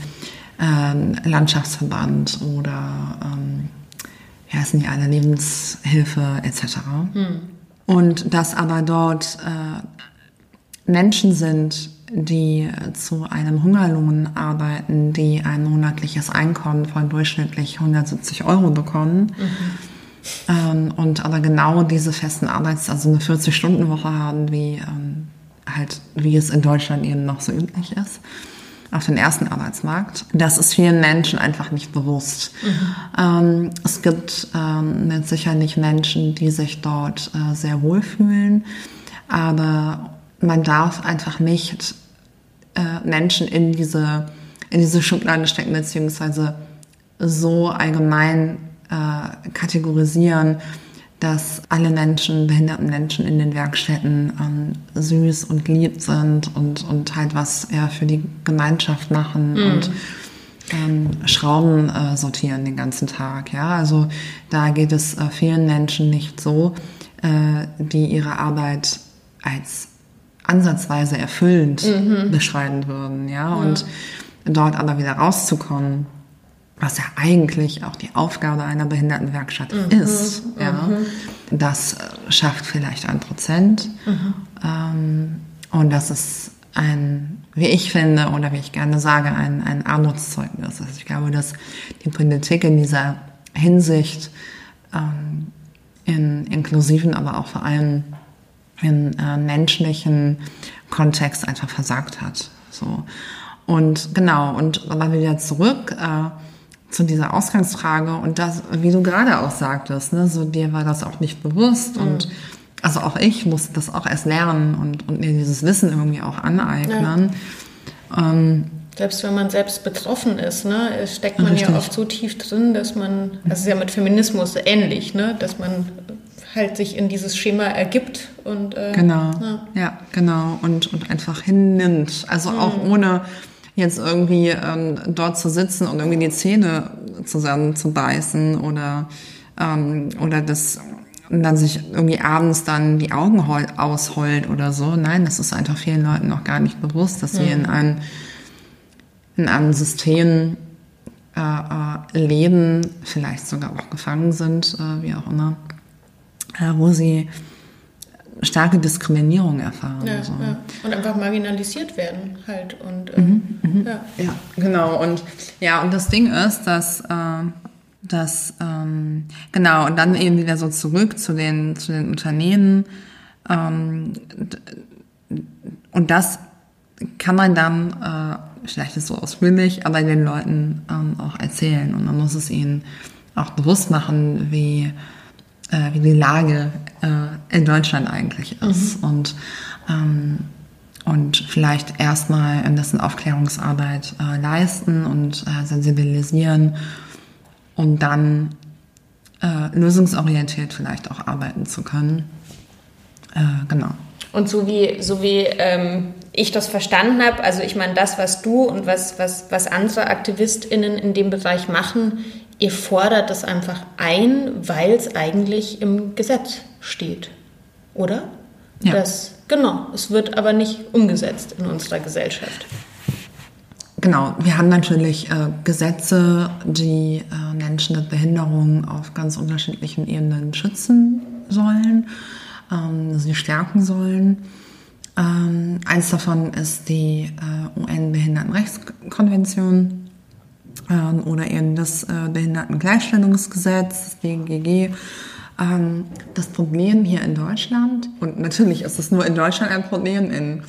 [0.61, 3.69] ähm, Landschaftsverband oder ähm,
[4.51, 6.79] wie heißen die alle, Lebenshilfe etc.
[7.13, 7.41] Hm.
[7.87, 16.31] Und dass aber dort äh, Menschen sind, die zu einem Hungerlohn arbeiten, die ein monatliches
[16.31, 19.33] Einkommen von durchschnittlich 170 Euro bekommen.
[19.37, 19.49] Mhm.
[20.49, 25.29] Ähm, und aber genau diese festen Arbeits-, also eine 40-Stunden-Woche haben, wie ähm,
[25.77, 28.21] halt, wie es in Deutschland eben noch so üblich ist,
[28.91, 30.25] auf den ersten Arbeitsmarkt.
[30.33, 32.53] Das ist vielen Menschen einfach nicht bewusst.
[32.63, 32.95] Mhm.
[33.19, 38.65] Ähm, es gibt ähm, mit sicherlich Menschen, die sich dort äh, sehr wohlfühlen,
[39.29, 40.11] aber
[40.41, 41.95] man darf einfach nicht
[42.75, 44.27] äh, Menschen in diese
[44.71, 46.55] in diese Schublade stecken, beziehungsweise
[47.19, 48.59] so allgemein
[48.91, 50.61] äh, kategorisieren,
[51.21, 57.17] dass alle Menschen, behinderten Menschen in den Werkstätten ähm, süß und lieb sind und, und
[57.17, 59.73] halt was ja, für die Gemeinschaft machen mhm.
[59.73, 59.91] und
[60.71, 63.53] ähm, Schrauben äh, sortieren den ganzen Tag.
[63.53, 64.07] Ja, also
[64.51, 66.75] da geht es äh, vielen Menschen nicht so,
[67.23, 69.01] äh, die ihre Arbeit
[69.43, 69.89] als
[70.45, 72.31] ansatzweise erfüllend mhm.
[72.31, 73.29] beschreiben würden.
[73.29, 73.55] Ja, ja.
[73.55, 73.85] und
[74.45, 76.07] dort aber wieder rauszukommen
[76.81, 80.43] was ja eigentlich auch die Aufgabe einer Behindertenwerkstatt mhm, ist.
[80.59, 80.73] Ja.
[80.73, 81.07] Mhm.
[81.59, 81.97] Das
[82.29, 83.89] schafft vielleicht ein Prozent.
[84.07, 84.35] Mhm.
[84.63, 89.87] Ähm, und das ist ein, wie ich finde oder wie ich gerne sage, ein, ein
[89.87, 90.81] Armutszeugnis.
[90.81, 91.55] Also ich glaube, dass
[92.05, 93.17] die Politik in dieser
[93.55, 94.31] Hinsicht
[94.95, 95.49] ähm,
[96.05, 98.05] in inklusiven, aber auch vor allem
[98.81, 100.39] in äh, menschlichen
[100.89, 102.51] Kontext einfach versagt hat.
[102.71, 103.05] So.
[103.67, 106.31] Und genau, und aber wieder zurück, äh,
[106.91, 111.03] zu dieser Ausgangsfrage und das, wie du gerade auch sagtest, ne, so dir war das
[111.03, 112.03] auch nicht bewusst mhm.
[112.03, 112.29] und
[112.83, 116.39] also auch ich musste das auch erst lernen und, und mir dieses Wissen irgendwie auch
[116.39, 117.33] aneignen.
[118.11, 118.31] Ja.
[118.31, 121.69] Ähm, selbst wenn man selbst betroffen ist, ne, steckt man richtig.
[121.69, 125.59] ja oft so tief drin, dass man, das ist ja mit Feminismus ähnlich, ne, dass
[125.59, 125.87] man
[126.55, 129.61] halt sich in dieses Schema ergibt und äh, genau, ja.
[129.75, 129.99] ja.
[130.13, 132.59] genau und und einfach hinnimmt, also mhm.
[132.59, 133.21] auch ohne
[133.79, 136.91] jetzt irgendwie ähm, dort zu sitzen und irgendwie die Zähne
[137.25, 139.09] zusammenzubeißen oder,
[139.59, 140.81] ähm, oder das
[141.31, 143.41] dann sich irgendwie abends dann die Augen
[143.77, 144.97] ausheult oder so.
[144.97, 147.99] Nein, das ist einfach vielen Leuten noch gar nicht bewusst, dass sie in einem,
[149.37, 150.57] in einem System
[151.37, 155.57] äh, äh, leben, vielleicht sogar auch gefangen sind, äh, wie auch immer,
[156.59, 157.29] äh, wo sie
[158.43, 160.07] starke Diskriminierung erfahren.
[160.07, 160.33] Ja, so.
[160.41, 160.59] ja.
[160.85, 162.77] Und einfach marginalisiert werden halt.
[162.81, 163.87] Und, äh, mhm, mhm.
[163.87, 164.01] Ja.
[164.17, 164.35] ja.
[164.57, 165.03] genau.
[165.03, 165.23] Und
[165.61, 167.45] ja, und das Ding ist, dass, äh,
[168.03, 172.85] dass ähm, genau, und dann eben wieder so zurück zu den, zu den Unternehmen.
[173.49, 174.13] Ähm,
[175.93, 176.39] und das
[177.19, 181.95] kann man dann, äh, vielleicht ist es so ausführlich, aber den Leuten ähm, auch erzählen.
[181.95, 182.85] Und man muss es ihnen
[183.35, 184.93] auch bewusst machen, wie
[185.71, 189.03] äh, wie die Lage äh, in Deutschland eigentlich ist.
[189.03, 189.09] Mhm.
[189.09, 189.35] Und,
[189.89, 190.39] ähm,
[191.05, 196.75] und vielleicht erstmal ein bisschen Aufklärungsarbeit äh, leisten und äh, sensibilisieren
[197.79, 198.57] um dann
[199.41, 202.29] äh, lösungsorientiert vielleicht auch arbeiten zu können.
[203.35, 203.91] Äh, genau.
[204.33, 208.43] Und so wie, so wie ähm, ich das verstanden habe, also ich meine, das, was
[208.43, 212.25] du und was, was, was andere AktivistInnen in dem Bereich machen,
[212.59, 217.31] ihr fordert das einfach ein, weil es eigentlich im Gesetz steht,
[217.95, 218.25] oder?
[218.83, 218.93] Ja.
[218.93, 222.67] Das, genau, es wird aber nicht umgesetzt in unserer Gesellschaft.
[224.01, 230.55] Genau, wir haben natürlich äh, Gesetze, die äh, Menschen mit Behinderung auf ganz unterschiedlichen Ebenen
[230.55, 232.07] schützen sollen,
[232.71, 234.45] ähm, sie stärken sollen.
[235.19, 240.09] Ähm, eins davon ist die äh, UN-Behindertenrechtskonvention,
[240.91, 244.91] ähm, oder eben das äh, Behindertengleichstellungsgesetz, das BGG.
[245.61, 246.05] Ähm,
[246.35, 250.63] das Problem hier in Deutschland, und natürlich ist es nur in Deutschland ein Problem, in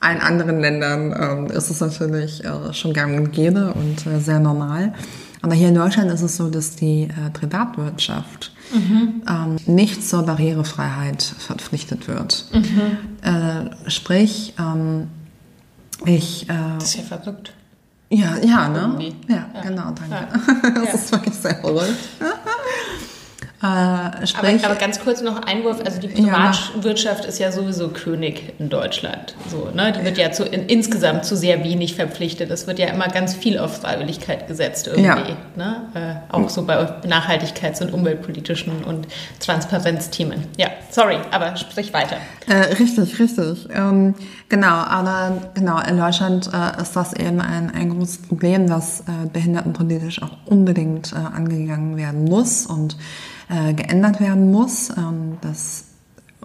[0.00, 4.40] allen anderen Ländern ähm, ist es natürlich äh, schon gang und gäbe und äh, sehr
[4.40, 4.94] normal.
[5.42, 9.22] Aber hier in Deutschland ist es so, dass die äh, Privatwirtschaft mhm.
[9.28, 12.44] ähm, nicht zur Barrierefreiheit verpflichtet wird.
[12.52, 12.98] Mhm.
[13.22, 15.08] Äh, sprich, ähm,
[16.04, 16.48] ich.
[16.48, 17.54] Äh, das ist ja verrückt.
[18.12, 19.12] Ja, ja, ne?
[19.28, 20.10] Ja, ja, genau, danke.
[20.10, 20.28] Ja.
[20.74, 21.94] Das ist wirklich sehr verrückt.
[23.62, 27.28] Äh, sprich, aber, aber, ganz kurz noch Einwurf, also die Privatwirtschaft ja.
[27.28, 29.34] ist ja sowieso König in Deutschland.
[29.50, 29.92] So, ne?
[29.92, 32.50] Die wird ja zu, in, insgesamt zu sehr wenig verpflichtet.
[32.50, 35.04] Es wird ja immer ganz viel auf Freiwilligkeit gesetzt irgendwie.
[35.04, 35.36] Ja.
[35.56, 36.22] Ne?
[36.30, 39.06] Äh, auch so bei Nachhaltigkeits- und umweltpolitischen und
[39.40, 40.46] Transparenzthemen.
[40.56, 42.16] Ja, sorry, aber sprich weiter.
[42.48, 43.68] Äh, richtig, richtig.
[43.74, 44.14] Ähm,
[44.48, 49.26] genau, aber genau, in Deutschland äh, ist das eben ein, ein großes Problem, das äh,
[49.30, 52.96] behindertenpolitisch auch unbedingt äh, angegangen werden muss und
[53.50, 54.90] äh, geändert werden muss.
[54.90, 55.84] Ähm, das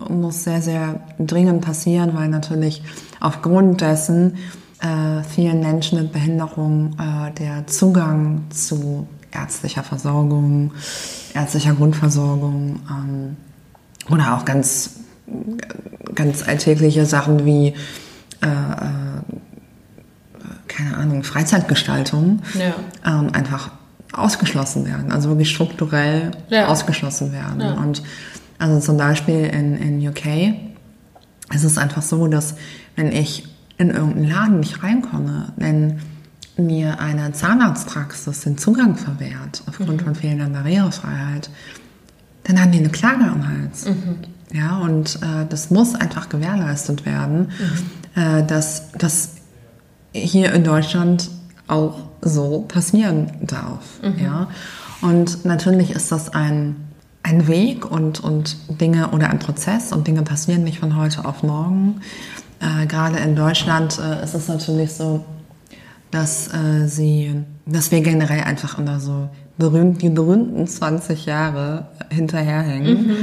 [0.10, 2.84] muss sehr, sehr dringend passieren, weil natürlich
[3.20, 4.36] aufgrund dessen
[4.82, 10.72] äh, vielen Menschen mit Behinderung äh, der Zugang zu ärztlicher Versorgung,
[11.34, 13.38] ärztlicher Grundversorgung ähm,
[14.10, 15.00] oder auch ganz,
[16.14, 17.74] ganz alltägliche Sachen wie
[18.42, 19.22] äh, äh,
[20.68, 22.74] keine Ahnung, Freizeitgestaltung ja.
[23.06, 23.72] ähm, einfach
[24.18, 26.68] ausgeschlossen werden, also wirklich strukturell ja.
[26.68, 27.62] ausgeschlossen werden.
[27.62, 27.74] Ja.
[27.74, 28.04] Und
[28.58, 30.56] also zum Beispiel in, in UK
[31.54, 32.56] ist es einfach so, dass
[32.96, 33.48] wenn ich
[33.78, 36.00] in irgendeinen Laden nicht reinkomme, wenn
[36.58, 41.50] mir eine Zahnarztpraxis den Zugang verwehrt aufgrund von fehlender Barrierefreiheit,
[42.44, 43.86] dann haben die eine Klage am Hals.
[44.54, 47.52] Ja, und äh, das muss einfach gewährleistet werden,
[48.16, 49.32] äh, dass das
[50.14, 51.30] hier in Deutschland
[51.68, 54.00] auch so passieren darf.
[54.22, 54.48] Ja,
[55.02, 56.76] und natürlich ist das ein
[57.26, 61.42] ein Weg und, und Dinge oder ein Prozess und Dinge passieren nicht von heute auf
[61.42, 62.02] morgen.
[62.60, 65.26] Äh, gerade in Deutschland äh, ist es natürlich so,
[66.12, 73.08] dass äh, sie, dass wir generell einfach immer so berühmt, die berühmten 20 Jahre hinterherhängen,
[73.08, 73.16] mhm.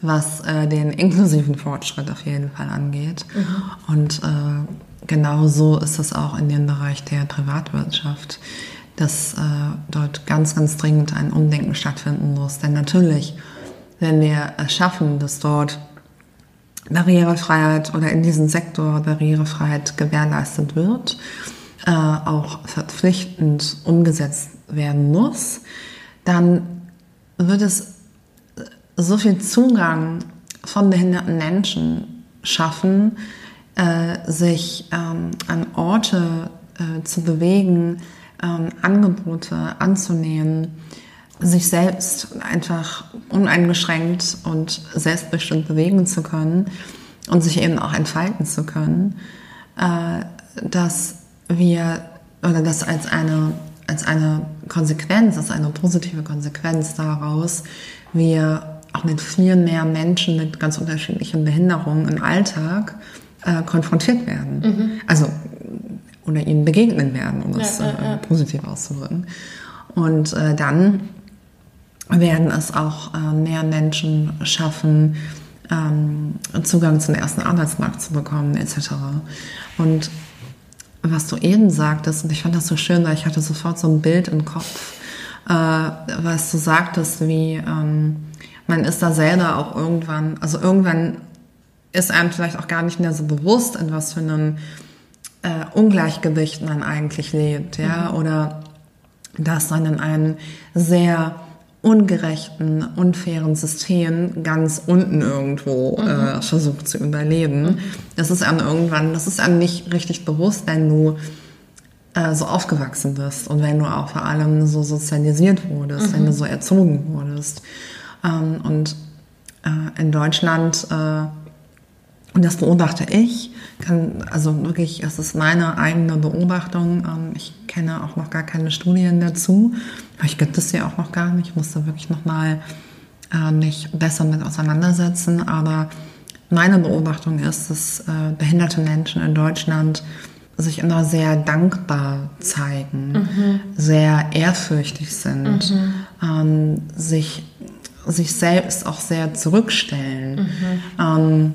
[0.00, 3.26] was äh, den inklusiven Fortschritt auf jeden Fall angeht.
[3.34, 3.94] Mhm.
[3.94, 4.20] Und
[5.02, 8.38] äh, genau so ist das auch in dem Bereich der Privatwirtschaft
[9.00, 9.38] dass äh,
[9.90, 12.58] dort ganz, ganz dringend ein Umdenken stattfinden muss.
[12.58, 13.34] Denn natürlich,
[13.98, 15.78] wenn wir es schaffen, dass dort
[16.90, 21.16] Barrierefreiheit oder in diesem Sektor Barrierefreiheit gewährleistet wird,
[21.86, 25.62] äh, auch verpflichtend umgesetzt werden muss,
[26.26, 26.82] dann
[27.38, 27.94] wird es
[28.96, 30.18] so viel Zugang
[30.62, 33.16] von behinderten Menschen schaffen,
[33.80, 38.02] äh, sich ähm, an Orte äh, zu bewegen,
[38.42, 40.68] ähm, Angebote anzunehmen,
[41.38, 46.66] sich selbst einfach uneingeschränkt und selbstbestimmt bewegen zu können
[47.30, 49.16] und sich eben auch entfalten zu können,
[49.78, 50.24] äh,
[50.62, 52.04] dass wir
[52.42, 53.52] oder dass als eine
[53.86, 57.64] als eine Konsequenz, als eine positive Konsequenz daraus,
[58.12, 62.94] wir auch mit viel mehr Menschen mit ganz unterschiedlichen Behinderungen im Alltag
[63.44, 64.60] äh, konfrontiert werden.
[64.60, 64.90] Mhm.
[65.06, 65.26] Also
[66.26, 68.14] oder ihnen begegnen werden, um es ja, ja, ja.
[68.14, 69.26] Äh, positiv auszudrücken.
[69.94, 71.00] Und äh, dann
[72.08, 75.16] werden es auch äh, mehr Menschen schaffen,
[75.70, 76.34] ähm,
[76.64, 78.90] Zugang zum ersten Arbeitsmarkt zu bekommen, etc.
[79.78, 80.10] Und
[81.02, 83.88] was du eben sagtest, und ich fand das so schön, weil ich hatte sofort so
[83.88, 84.94] ein Bild im Kopf,
[85.48, 88.16] äh, was du sagtest, wie ähm,
[88.66, 91.16] man ist da selber auch irgendwann, also irgendwann
[91.92, 94.58] ist einem vielleicht auch gar nicht mehr so bewusst, in was für einem
[95.42, 98.18] äh, Ungleichgewicht man eigentlich lebt, ja, mhm.
[98.18, 98.60] oder
[99.38, 100.36] dass man in einem
[100.74, 101.36] sehr
[101.82, 106.08] ungerechten, unfairen System ganz unten irgendwo mhm.
[106.08, 107.62] äh, versucht zu überleben.
[107.62, 107.78] Mhm.
[108.16, 111.16] Das ist einem irgendwann, das ist einem nicht richtig bewusst, wenn du
[112.14, 116.12] äh, so aufgewachsen bist und wenn du auch vor allem so sozialisiert wurdest, mhm.
[116.12, 117.62] wenn du so erzogen wurdest.
[118.22, 118.96] Ähm, und
[119.64, 121.22] äh, in Deutschland äh,
[122.32, 123.50] und das beobachte ich,
[123.80, 127.02] kann, also wirklich, es ist meine eigene Beobachtung.
[127.04, 129.74] Ähm, ich kenne auch noch gar keine Studien dazu.
[130.16, 131.48] Vielleicht gibt es sie auch noch gar nicht.
[131.48, 132.60] Ich musste wirklich nochmal
[133.32, 135.48] äh, mich besser mit auseinandersetzen.
[135.48, 135.88] Aber
[136.50, 140.04] meine Beobachtung ist, dass äh, behinderte Menschen in Deutschland
[140.56, 143.60] sich immer sehr dankbar zeigen, mhm.
[143.76, 145.94] sehr ehrfürchtig sind, mhm.
[146.22, 147.44] ähm, sich,
[148.06, 150.40] sich selbst auch sehr zurückstellen.
[150.40, 150.80] Mhm.
[150.98, 151.52] Ähm,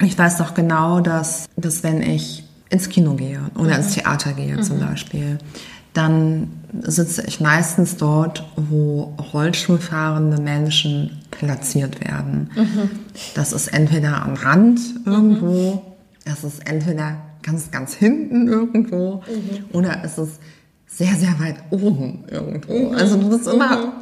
[0.00, 3.76] ich weiß doch genau, dass, dass wenn ich ins Kino gehe oder mhm.
[3.76, 4.86] ins Theater gehe zum mhm.
[4.86, 5.38] Beispiel,
[5.92, 6.50] dann
[6.82, 12.50] sitze ich meistens dort, wo Rollstuhlfahrende Menschen platziert werden.
[12.56, 12.90] Mhm.
[13.34, 19.64] Das ist entweder am Rand irgendwo, es ist entweder ganz, ganz hinten irgendwo mhm.
[19.72, 20.40] oder es ist
[20.86, 22.90] sehr, sehr weit oben irgendwo.
[22.90, 22.96] Mhm.
[22.96, 23.92] Also du bist immer mhm.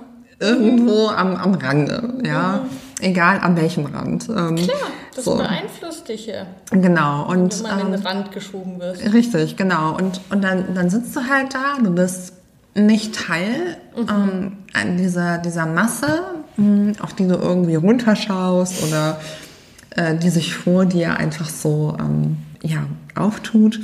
[0.40, 2.64] irgendwo am, am Rande, ja.
[3.00, 4.28] Egal an welchem Rand.
[4.28, 4.78] Ähm, Klar,
[5.14, 5.36] das so.
[5.36, 6.46] beeinflusst dich ja.
[6.70, 7.28] Genau.
[7.28, 9.12] Und, wenn man ähm, an den Rand geschoben wird.
[9.12, 9.96] Richtig, genau.
[9.96, 12.34] Und, und dann, dann sitzt du halt da, du bist
[12.74, 14.56] nicht Teil mhm.
[14.74, 16.22] ähm, dieser, dieser Masse,
[16.56, 19.20] mh, hm, auf die du irgendwie runterschaust oder
[19.90, 23.80] äh, die sich vor dir einfach so ähm, ja, auftut.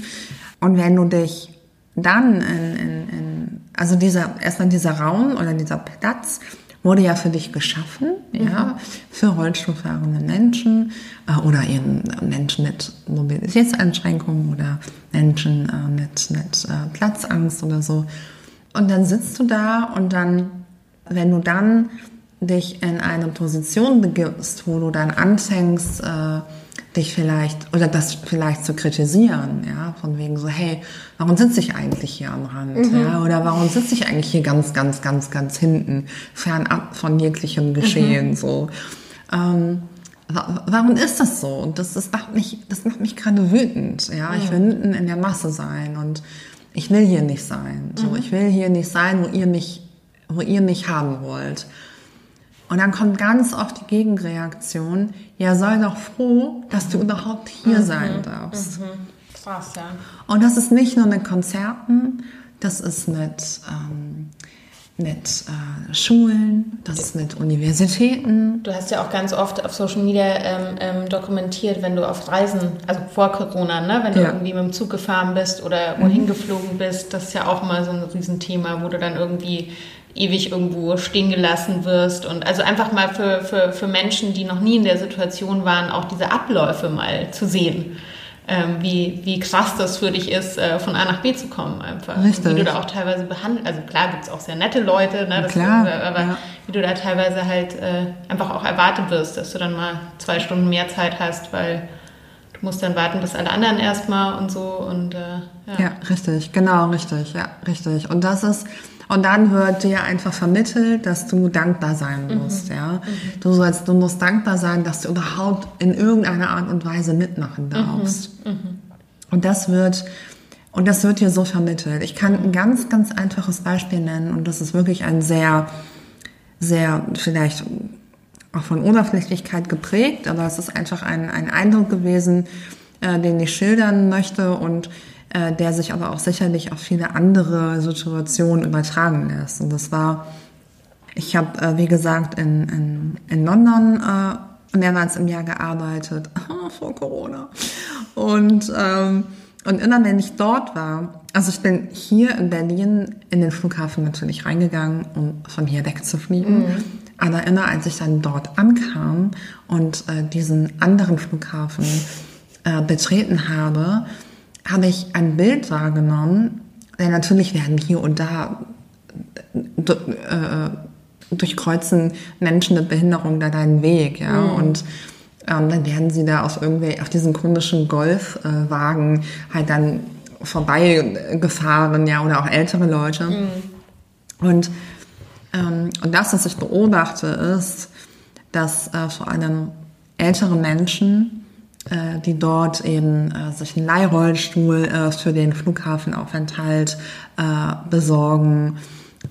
[0.61, 1.51] Und wenn du dich
[1.95, 6.41] dann in, in, in also dieser, erstmal dieser Raum oder dieser Platz
[6.89, 8.49] wurde ja für dich geschaffen, mhm.
[8.49, 8.79] ja,
[9.11, 10.93] für Rollstuhlfahrende Menschen
[11.27, 14.79] äh, oder eben Menschen mit Mobilitätseinschränkungen oder
[15.13, 18.07] Menschen äh, mit, mit äh, Platzangst oder so.
[18.73, 20.51] Und dann sitzt du da und dann,
[21.11, 21.91] wenn du dann
[22.41, 26.41] dich in eine Position begibst, wo du dann anfängst, äh,
[26.99, 30.83] dich vielleicht oder das vielleicht zu kritisieren, ja, von wegen so, hey,
[31.17, 33.01] warum sitze ich eigentlich hier am Rand, mhm.
[33.01, 37.73] ja, oder warum sitze ich eigentlich hier ganz, ganz, ganz, ganz hinten, fernab von jeglichem
[37.73, 38.37] Geschehen, mhm.
[38.37, 38.69] so.
[39.33, 39.83] Ähm,
[40.29, 41.49] warum ist das so?
[41.49, 44.35] Und das, das macht mich, das macht mich gerade wütend, ja.
[44.35, 46.23] Ich will mitten in der Masse sein und
[46.75, 47.93] ich will hier nicht sein.
[47.95, 48.17] So, mhm.
[48.17, 49.83] ich will hier nicht sein, wo ihr mich,
[50.29, 51.67] wo ihr mich haben wollt.
[52.69, 57.79] Und dann kommt ganz oft die Gegenreaktion, ja, sei doch froh, dass du überhaupt hier
[57.79, 57.85] mhm.
[57.85, 58.81] sein darfst.
[58.81, 58.85] Mhm.
[59.43, 59.83] Krass, ja.
[60.27, 62.25] Und das ist nicht nur mit Konzerten,
[62.61, 64.31] das ist mit, ähm,
[64.99, 68.63] mit äh, Schulen, das ist mit Universitäten.
[68.65, 72.29] Du hast ja auch ganz oft auf Social Media ähm, ähm, dokumentiert, wenn du auf
[72.31, 74.27] Reisen, also vor Corona, ne, wenn du Ja.
[74.29, 77.85] irgendwie mit dem Zug gefahren bist oder wohin geflogen bist, das ist ja auch mal
[77.85, 79.73] so ein Riesenthema, wo du dann irgendwie
[80.15, 84.61] ewig irgendwo stehen gelassen wirst und also einfach mal für, für, für Menschen, die noch
[84.61, 87.99] nie in der Situation waren, auch diese Abläufe mal zu sehen.
[88.51, 91.83] Ähm, wie, wie krass das für dich ist, äh, von A nach B zu kommen
[91.83, 92.25] einfach.
[92.25, 92.47] Richtig.
[92.47, 95.43] Wie du da auch teilweise behandelt, also klar gibt es auch sehr nette Leute, ne,
[95.43, 96.39] das Klar, aber ja.
[96.67, 100.41] wie du da teilweise halt äh, einfach auch erwartet wirst, dass du dann mal zwei
[100.41, 101.91] Stunden mehr Zeit hast, weil
[102.55, 105.19] du musst dann warten, bis alle anderen erstmal und so und äh,
[105.67, 105.79] ja.
[105.79, 108.09] Ja, richtig, genau, richtig, ja, richtig.
[108.09, 108.67] Und das ist,
[109.09, 113.01] und dann wird dir einfach vermittelt, dass du dankbar sein musst, ja.
[113.41, 117.71] Du sollst, du musst dankbar sein, dass du überhaupt in irgendeiner Art und Weise mitmachen
[117.71, 118.33] darfst.
[119.31, 120.05] Und das wird,
[120.73, 122.03] und das wird dir so vermittelt.
[122.03, 125.67] Ich kann ein ganz, ganz einfaches Beispiel nennen und das ist wirklich ein sehr,
[126.61, 127.65] sehr vielleicht
[128.53, 132.47] auch von Oberflächlichkeit geprägt, aber es ist einfach ein, ein Eindruck gewesen,
[133.01, 134.91] äh, den ich schildern möchte und
[135.31, 139.61] äh, der sich aber auch sicherlich auf viele andere Situationen übertragen lässt.
[139.61, 140.27] Und das war,
[141.15, 146.31] ich habe, äh, wie gesagt, in, in, in London äh, mehrmals im Jahr gearbeitet,
[146.79, 147.49] vor Corona.
[148.15, 149.25] Und, ähm,
[149.65, 154.05] und immer wenn ich dort war, also ich bin hier in Berlin in den Flughafen
[154.05, 156.65] natürlich reingegangen, um von hier wegzufliegen.
[157.19, 159.33] Aber immer als ich dann dort ankam
[159.67, 161.85] und äh, diesen anderen Flughafen
[162.65, 164.07] äh, betreten habe,
[164.71, 166.61] habe ich ein Bild wahrgenommen.
[166.99, 168.65] Denn natürlich werden hier und da
[169.55, 170.71] äh,
[171.31, 174.41] durchkreuzen Menschen mit Behinderung da deinen Weg, ja.
[174.41, 174.85] Und
[175.47, 180.01] ähm, dann werden sie da auf irgendwie auf diesen komischen Golfwagen halt dann
[180.43, 183.49] vorbeigefahren, ja, oder auch ältere Leute.
[184.41, 184.71] Und
[185.53, 187.91] ähm, und das, was ich beobachte, ist,
[188.53, 189.69] dass äh, vor allem
[190.17, 191.47] ältere Menschen,
[191.91, 196.99] äh, die dort eben äh, sich einen Leihrollstuhl äh, für den Flughafenaufenthalt
[197.37, 197.43] äh,
[197.91, 198.77] besorgen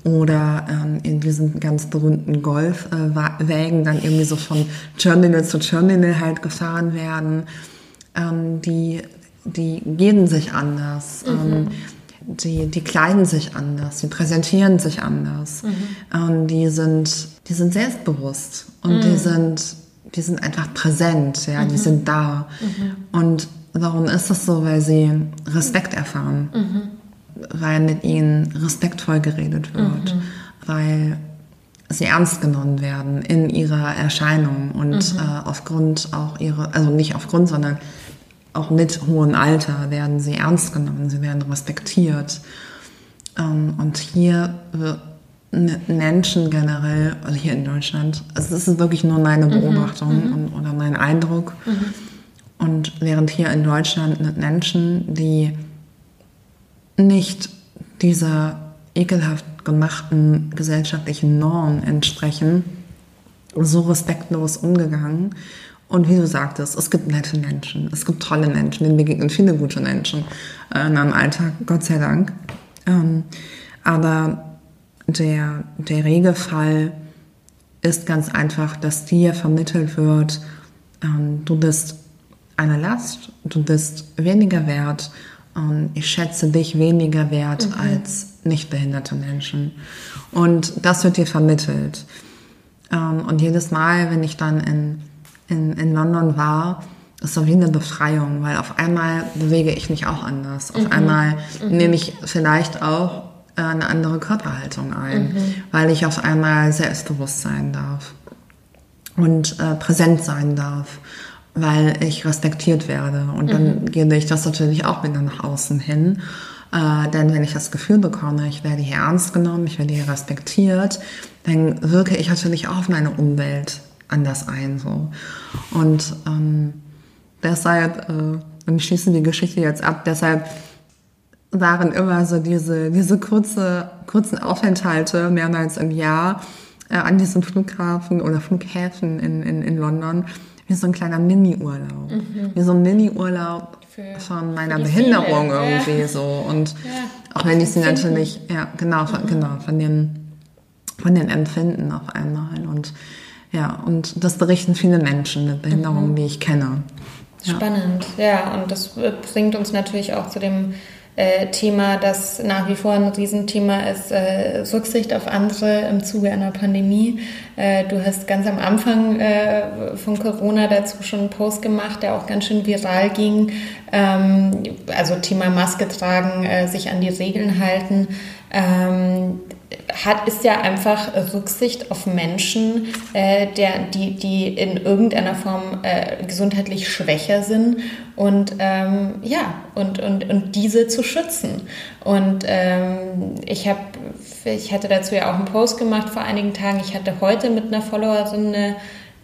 [0.04, 4.66] oder ähm, in diesen ganz berühmten Golfwägen dann irgendwie so von
[4.98, 7.44] Terminal zu Terminal halt gefahren werden,
[8.16, 9.02] ähm, die,
[9.46, 11.24] die gehen sich anders.
[11.28, 11.68] Ähm,
[12.28, 15.64] die, die kleiden sich anders, die präsentieren sich anders.
[16.14, 19.64] Ähm, die, sind, die sind selbstbewusst und die, sind,
[20.16, 22.48] die sind einfach präsent, ja, die sind da.
[23.12, 24.64] Und warum ist das so?
[24.64, 25.12] Weil sie
[25.48, 26.50] Respekt erfahren,
[27.54, 30.16] weil mit ihnen respektvoll geredet wird,
[30.66, 31.18] weil
[31.90, 37.48] sie ernst genommen werden in ihrer Erscheinung und äh, aufgrund auch ihrer, also nicht aufgrund,
[37.48, 37.78] sondern
[38.54, 42.42] auch mit hohem Alter werden sie ernst genommen, sie werden respektiert.
[43.38, 45.17] Ähm, und hier wird mit
[45.52, 50.74] Menschen generell, also hier in Deutschland, also das ist wirklich nur meine Beobachtung und, oder
[50.74, 51.54] mein Eindruck.
[52.58, 55.54] Und während hier in Deutschland mit Menschen, die
[56.98, 57.50] nicht
[58.02, 58.60] dieser
[58.96, 62.64] ekelhaft gemachten gesellschaftlichen Norm entsprechen,
[63.56, 65.36] so respektlos umgegangen.
[65.88, 69.56] Und wie du sagtest, es gibt nette Menschen, es gibt tolle Menschen, denen begegnen viele
[69.56, 70.26] gute Menschen
[70.74, 72.34] äh, in einem Alltag, Gott sei Dank.
[72.86, 73.24] Ähm,
[73.84, 74.47] aber
[75.08, 76.92] der, der Regelfall
[77.82, 80.42] ist ganz einfach, dass dir vermittelt wird,
[81.02, 81.96] ähm, du bist
[82.58, 85.12] eine Last, du bist weniger wert
[85.54, 89.72] und ich schätze dich weniger wert als nicht behinderte Menschen.
[90.32, 92.06] Und das wird dir vermittelt.
[92.92, 95.02] Ähm, und jedes Mal, wenn ich dann in,
[95.48, 96.84] in, in London war,
[97.22, 100.74] ist so wie eine Befreiung, weil auf einmal bewege ich mich auch anders.
[100.76, 101.38] Auf einmal
[101.68, 103.24] nehme ich vielleicht auch
[103.64, 105.36] eine andere Körperhaltung ein,
[105.72, 108.14] weil ich auf einmal selbstbewusst sein darf
[109.16, 111.00] und äh, präsent sein darf,
[111.56, 113.28] weil ich respektiert werde.
[113.36, 116.22] Und dann gebe ich das natürlich auch wieder nach außen hin.
[116.72, 120.08] Äh, denn wenn ich das Gefühl bekomme, ich werde hier ernst genommen, ich werde hier
[120.08, 121.00] respektiert,
[121.44, 124.80] dann wirke ich natürlich auch auf meine Umwelt anders ein.
[124.80, 125.12] So.
[125.72, 126.74] Und ähm,
[127.42, 130.46] deshalb, äh, und ich schließe die Geschichte jetzt ab, deshalb
[131.52, 136.42] waren immer so diese, diese kurze, kurzen Aufenthalte mehrmals im Jahr
[136.90, 140.26] äh, an diesem Flughafen oder Flughäfen in, in, in London
[140.68, 142.12] wie so ein kleiner Mini-Urlaub.
[142.54, 143.78] Wie so ein Mini-Urlaub
[144.20, 145.70] von meiner Behinderung Seele, ja.
[145.70, 146.46] irgendwie so.
[146.48, 150.34] Und Ja, auch wenn ich sie natürlich, ja, genau, von, genau, von den,
[151.02, 152.68] von den Empfinden auf einmal.
[152.68, 152.94] Und
[153.52, 156.84] ja, und das berichten viele Menschen mit Behinderungen, die ich kenne.
[157.44, 158.54] Spannend, ja.
[158.54, 158.90] Und das
[159.32, 160.74] bringt uns natürlich auch zu dem
[161.18, 166.32] äh, Thema, das nach wie vor ein Riesenthema ist, äh, Rücksicht auf andere im Zuge
[166.32, 167.20] einer Pandemie.
[167.56, 172.14] Äh, du hast ganz am Anfang äh, von Corona dazu schon einen Post gemacht, der
[172.14, 173.52] auch ganz schön viral ging.
[173.92, 174.62] Ähm,
[174.96, 178.08] also Thema Maske tragen, äh, sich an die Regeln halten.
[178.52, 179.42] Ähm,
[180.06, 186.24] hat, ist ja einfach Rücksicht auf Menschen, äh, der, die, die in irgendeiner Form äh,
[186.26, 187.78] gesundheitlich schwächer sind
[188.16, 191.68] und ähm, ja, und, und, und diese zu schützen.
[192.04, 193.80] Und ähm, ich habe,
[194.46, 196.80] ich hatte dazu ja auch einen Post gemacht vor einigen Tagen.
[196.80, 198.76] Ich hatte heute mit einer Followerin eine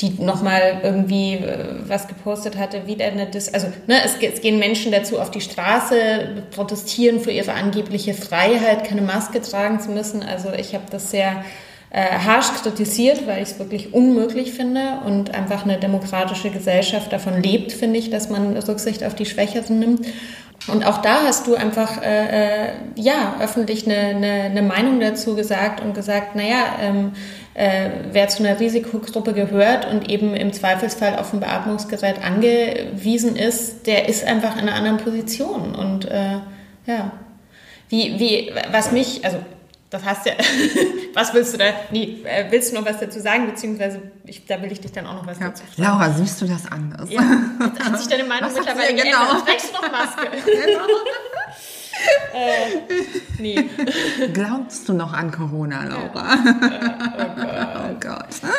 [0.02, 4.60] die nochmal irgendwie äh, was gepostet hatte, wieder eine Dis also ne, es, es, gehen
[4.60, 10.24] Menschen dazu auf die Straße, protestieren für ihre angebliche Freiheit, keine Maske tragen zu müssen.
[10.24, 11.44] Also ich habe das sehr
[11.92, 17.42] äh, harsch kritisiert, weil ich es wirklich unmöglich finde und einfach eine demokratische Gesellschaft davon
[17.42, 20.08] lebt, finde ich, dass man Rücksicht auf die Schwächeren nimmt.
[20.68, 25.36] Und auch da hast du einfach äh, äh, ja öffentlich eine, eine, eine Meinung dazu
[25.36, 27.12] gesagt und gesagt, naja, ähm,
[27.54, 33.86] äh, wer zu einer Risikogruppe gehört und eben im Zweifelsfall auf ein Beatmungsgerät angewiesen ist,
[33.86, 35.76] der ist einfach in einer anderen Position.
[35.76, 36.40] Und äh,
[36.86, 37.12] ja,
[37.90, 39.38] wie, wie, was mich, also
[39.92, 40.34] das hast ja,
[41.14, 44.60] was willst du da, nee, äh, willst du noch was dazu sagen, beziehungsweise ich, da
[44.62, 45.50] will ich dich dann auch noch was ja.
[45.50, 45.82] dazu sagen.
[45.84, 47.12] Laura, siehst du das anders?
[47.12, 47.22] Ja,
[47.84, 49.04] hat sich deine Meinung mittlerweile genau.
[49.04, 49.46] geändert.
[49.46, 50.28] Trägst du noch Maske?
[50.46, 50.86] genau.
[52.34, 52.96] äh,
[53.40, 53.70] nee.
[54.34, 56.36] Glaubst du noch an Corona, Laura?
[56.36, 57.90] Ja.
[57.90, 58.26] Oh, Gott.
[58.26, 58.52] oh Gott.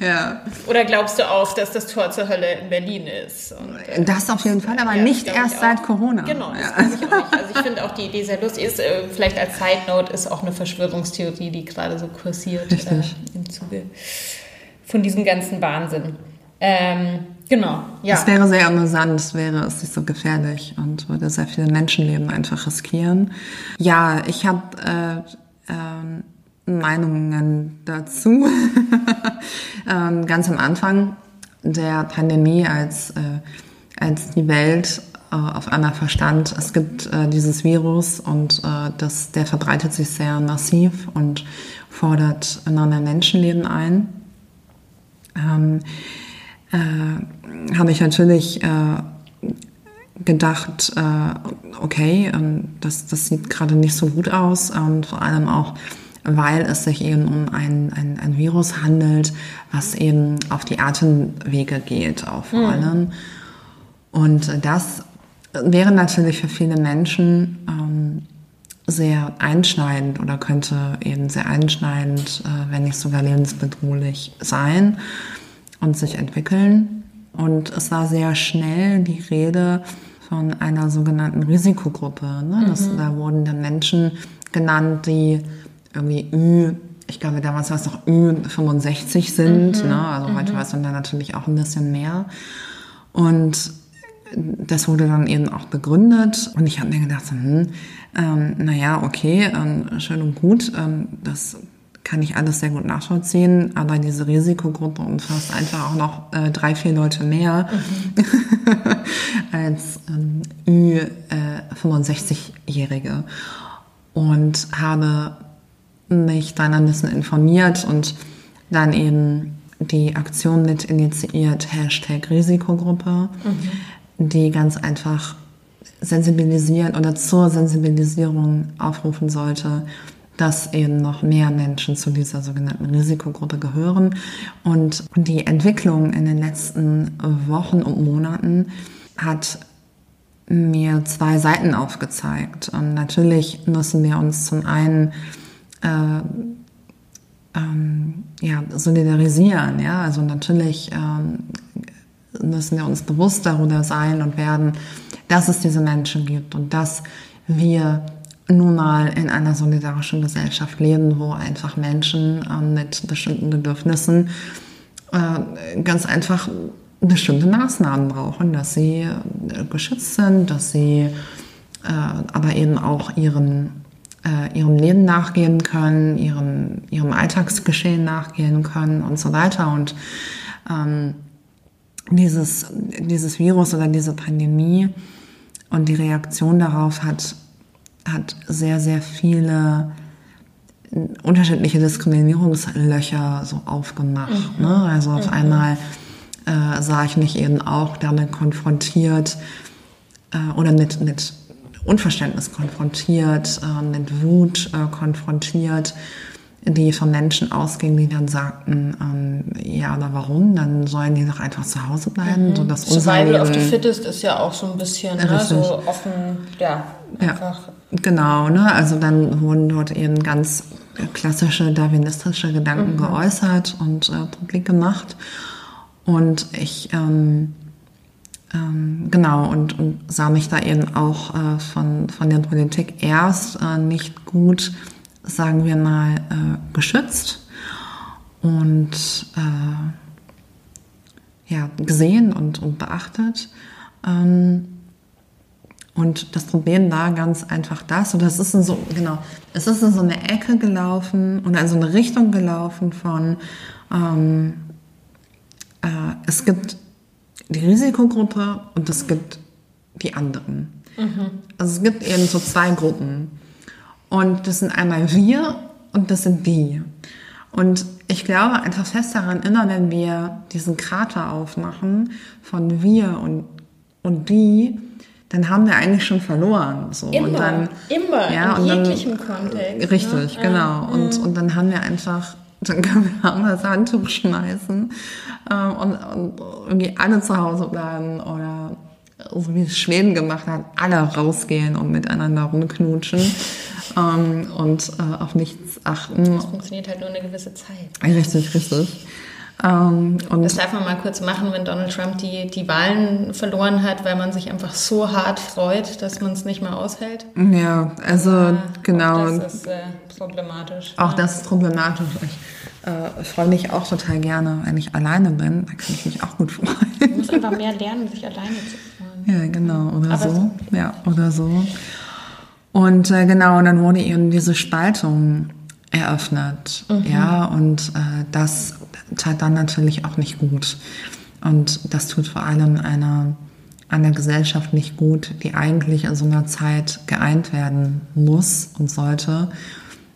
[0.00, 0.42] Ja.
[0.66, 3.52] Oder glaubst du auch, dass das Tor zur Hölle in Berlin ist?
[3.52, 6.22] Und, äh, das auf jeden Fall, aber ja, nicht erst seit Corona.
[6.22, 6.76] Genau, das ja.
[6.76, 7.32] weiß ich auch nicht.
[7.32, 8.64] Also ich finde auch die Idee sehr lustig.
[8.64, 13.02] Ist, äh, vielleicht als Side Note ist auch eine Verschwörungstheorie, die gerade so kursiert äh,
[13.34, 13.84] im Zuge
[14.84, 16.16] von diesem ganzen Wahnsinn.
[16.60, 18.14] Ähm, Genau, ja.
[18.14, 22.28] Es wäre sehr amüsant, es wäre es nicht so gefährlich und würde sehr viele Menschenleben
[22.28, 23.32] einfach riskieren.
[23.78, 25.24] Ja, ich habe
[25.66, 28.46] äh, äh, Meinungen dazu.
[29.88, 31.16] ähm, ganz am Anfang
[31.62, 33.40] der Pandemie, als, äh,
[33.98, 39.32] als die Welt äh, auf einmal verstand, es gibt äh, dieses Virus und äh, das,
[39.32, 41.44] der verbreitet sich sehr massiv und
[41.90, 44.08] fordert einander Menschenleben ein.
[45.36, 45.80] Ähm,
[46.72, 48.68] äh, habe ich natürlich äh,
[50.24, 55.48] gedacht, äh, okay, ähm, das, das sieht gerade nicht so gut aus und vor allem
[55.48, 55.74] auch,
[56.24, 59.32] weil es sich eben um ein, ein, ein Virus handelt,
[59.72, 62.66] was eben auf die Atemwege geht, auch vor mhm.
[62.66, 63.12] allem.
[64.10, 65.04] Und das
[65.52, 68.22] wäre natürlich für viele Menschen ähm,
[68.86, 74.98] sehr einschneidend oder könnte eben sehr einschneidend, äh, wenn nicht sogar lebensbedrohlich sein
[75.80, 77.04] und sich entwickeln.
[77.32, 79.82] Und es war sehr schnell die Rede
[80.28, 82.26] von einer sogenannten Risikogruppe.
[82.44, 82.64] Ne?
[82.66, 82.96] Das, mhm.
[82.98, 84.12] Da wurden dann Menschen
[84.52, 85.40] genannt, die
[85.94, 86.74] irgendwie Ü,
[87.06, 89.82] ich glaube damals war es noch Ü65 sind.
[89.82, 89.88] Mhm.
[89.88, 90.06] Ne?
[90.06, 90.56] Also heute mhm.
[90.56, 92.26] weiß man da natürlich auch ein bisschen mehr.
[93.12, 93.72] Und
[94.34, 97.68] das wurde dann eben auch begründet und ich habe mir gedacht, hm,
[98.16, 101.56] ähm, naja, okay, ähm, schön und gut, ähm, das
[102.08, 106.74] kann ich alles sehr gut nachvollziehen, aber diese Risikogruppe umfasst einfach auch noch äh, drei,
[106.74, 108.24] vier Leute mehr mhm.
[109.52, 113.24] als ähm, Ü-65-Jährige.
[114.14, 115.36] Und habe
[116.08, 118.14] mich dann ein bisschen informiert und
[118.70, 123.68] dann eben die Aktion mit initiiert, Hashtag Risikogruppe, mhm.
[124.16, 125.36] die ganz einfach
[126.00, 129.82] sensibilisieren oder zur Sensibilisierung aufrufen sollte,
[130.40, 134.14] dass eben noch mehr Menschen zu dieser sogenannten Risikogruppe gehören.
[134.64, 137.10] Und die Entwicklung in den letzten
[137.46, 138.68] Wochen und Monaten
[139.16, 139.58] hat
[140.48, 142.70] mir zwei Seiten aufgezeigt.
[142.70, 145.12] Und natürlich müssen wir uns zum einen
[145.82, 146.20] äh,
[147.54, 149.80] ähm, ja, solidarisieren.
[149.80, 150.02] Ja?
[150.02, 151.44] Also natürlich ähm,
[152.42, 154.72] müssen wir uns bewusst darüber sein und werden,
[155.26, 157.02] dass es diese Menschen gibt und dass
[157.46, 158.06] wir
[158.48, 164.30] nun mal in einer solidarischen Gesellschaft leben, wo einfach Menschen äh, mit bestimmten Bedürfnissen
[165.12, 166.48] äh, ganz einfach
[167.00, 171.10] bestimmte Maßnahmen brauchen, dass sie äh, geschützt sind, dass sie
[171.84, 171.92] äh,
[172.32, 173.84] aber eben auch ihren,
[174.24, 179.72] äh, ihrem Leben nachgehen können, ihrem, ihrem Alltagsgeschehen nachgehen können und so weiter.
[179.72, 179.94] Und
[180.70, 181.14] ähm,
[182.10, 182.66] dieses,
[182.98, 184.88] dieses Virus oder diese Pandemie
[185.70, 187.36] und die Reaktion darauf hat
[188.12, 189.92] hat sehr, sehr viele
[191.22, 194.58] unterschiedliche Diskriminierungslöcher so aufgemacht.
[194.58, 194.64] Mhm.
[194.64, 194.74] Ne?
[194.90, 195.32] Also auf mhm.
[195.32, 195.76] einmal
[196.46, 199.36] äh, sah ich mich eben auch damit konfrontiert
[200.32, 201.34] äh, oder mit, mit
[201.84, 205.94] Unverständnis konfrontiert, äh, mit Wut äh, konfrontiert,
[206.62, 210.56] die von Menschen ausging, die dann sagten, ähm, ja, aber warum?
[210.56, 212.50] Dann sollen die doch einfach zu Hause bleiben.
[212.50, 212.56] Mhm.
[212.56, 216.12] So dass Survival of the Fittest ist ja auch so ein bisschen ne, so offen,
[216.58, 216.84] ja,
[217.18, 217.68] einfach.
[217.68, 218.72] Ja, genau, ne?
[218.72, 220.64] Also dann wurden dort eben ganz
[221.12, 222.98] klassische darwinistische Gedanken mhm.
[222.98, 225.16] geäußert und äh, publik gemacht.
[226.04, 227.54] Und ich, ähm,
[228.54, 233.60] ähm, genau, und, und sah mich da eben auch äh, von, von der Politik erst
[233.60, 234.72] äh, nicht gut,
[235.22, 237.46] sagen wir mal, äh, geschützt
[238.40, 239.92] und äh,
[241.54, 243.48] ja, gesehen und, und beachtet.
[244.06, 244.77] Ähm,
[245.98, 249.18] und das Problem war ganz einfach das, und das ist in so, genau,
[249.52, 253.36] es ist in so eine Ecke gelaufen und in so eine Richtung gelaufen von,
[253.92, 254.54] ähm,
[255.82, 255.88] äh,
[256.28, 256.76] es gibt
[257.48, 259.40] die Risikogruppe und es gibt
[259.96, 260.68] die anderen.
[260.96, 261.30] Mhm.
[261.58, 263.32] Also es gibt eben so zwei Gruppen.
[264.08, 265.56] Und das sind einmal wir
[265.92, 266.80] und das sind die.
[267.50, 273.46] Und ich glaube einfach fest daran, immer wenn wir diesen Krater aufmachen von wir und,
[274.04, 274.78] und die,
[275.28, 276.88] dann haben wir eigentlich schon verloren.
[276.92, 277.10] So.
[277.10, 279.90] Immer, und dann, immer, ja, in jeglichem Kontext.
[279.90, 280.42] Richtig, ne?
[280.42, 280.82] genau.
[280.82, 280.92] Mhm.
[280.92, 284.92] Und, und dann haben wir einfach, dann können wir auch das Handtuch schmeißen
[285.50, 288.76] ähm, und, und irgendwie alle zu Hause bleiben oder
[289.30, 293.20] so wie es Schweden gemacht hat, alle rausgehen und miteinander rumknutschen
[293.96, 296.36] ähm, und äh, auf nichts achten.
[296.36, 297.90] Das funktioniert halt nur eine gewisse Zeit.
[298.02, 299.06] Richtig, richtig.
[299.62, 303.82] Ähm, und Das darf man mal kurz machen, wenn Donald Trump die, die Wahlen verloren
[303.82, 307.26] hat, weil man sich einfach so hart freut, dass man es nicht mehr aushält.
[307.34, 309.26] ja, also Ja, genau.
[309.26, 309.78] Auch das ist äh,
[310.16, 310.94] problematisch.
[310.96, 311.16] Auch ja.
[311.16, 312.06] das ist problematisch.
[312.22, 315.66] Ich äh, freue mich auch total gerne, wenn ich alleine bin.
[315.66, 316.76] Da kann ich mich auch gut freuen.
[317.00, 319.40] Man muss einfach mehr lernen, sich alleine zu freuen.
[319.40, 320.50] Ja, genau, oder Aber so.
[320.70, 321.64] Ja, oder so.
[322.72, 325.50] Und äh, genau, und dann wurde eben diese Spaltung
[325.90, 326.84] eröffnet.
[327.04, 328.74] Ja, und äh, das
[329.16, 330.76] tat dann natürlich auch nicht gut.
[331.42, 333.36] Und das tut vor allem einer,
[333.88, 339.50] einer Gesellschaft nicht gut, die eigentlich in so einer Zeit geeint werden muss und sollte,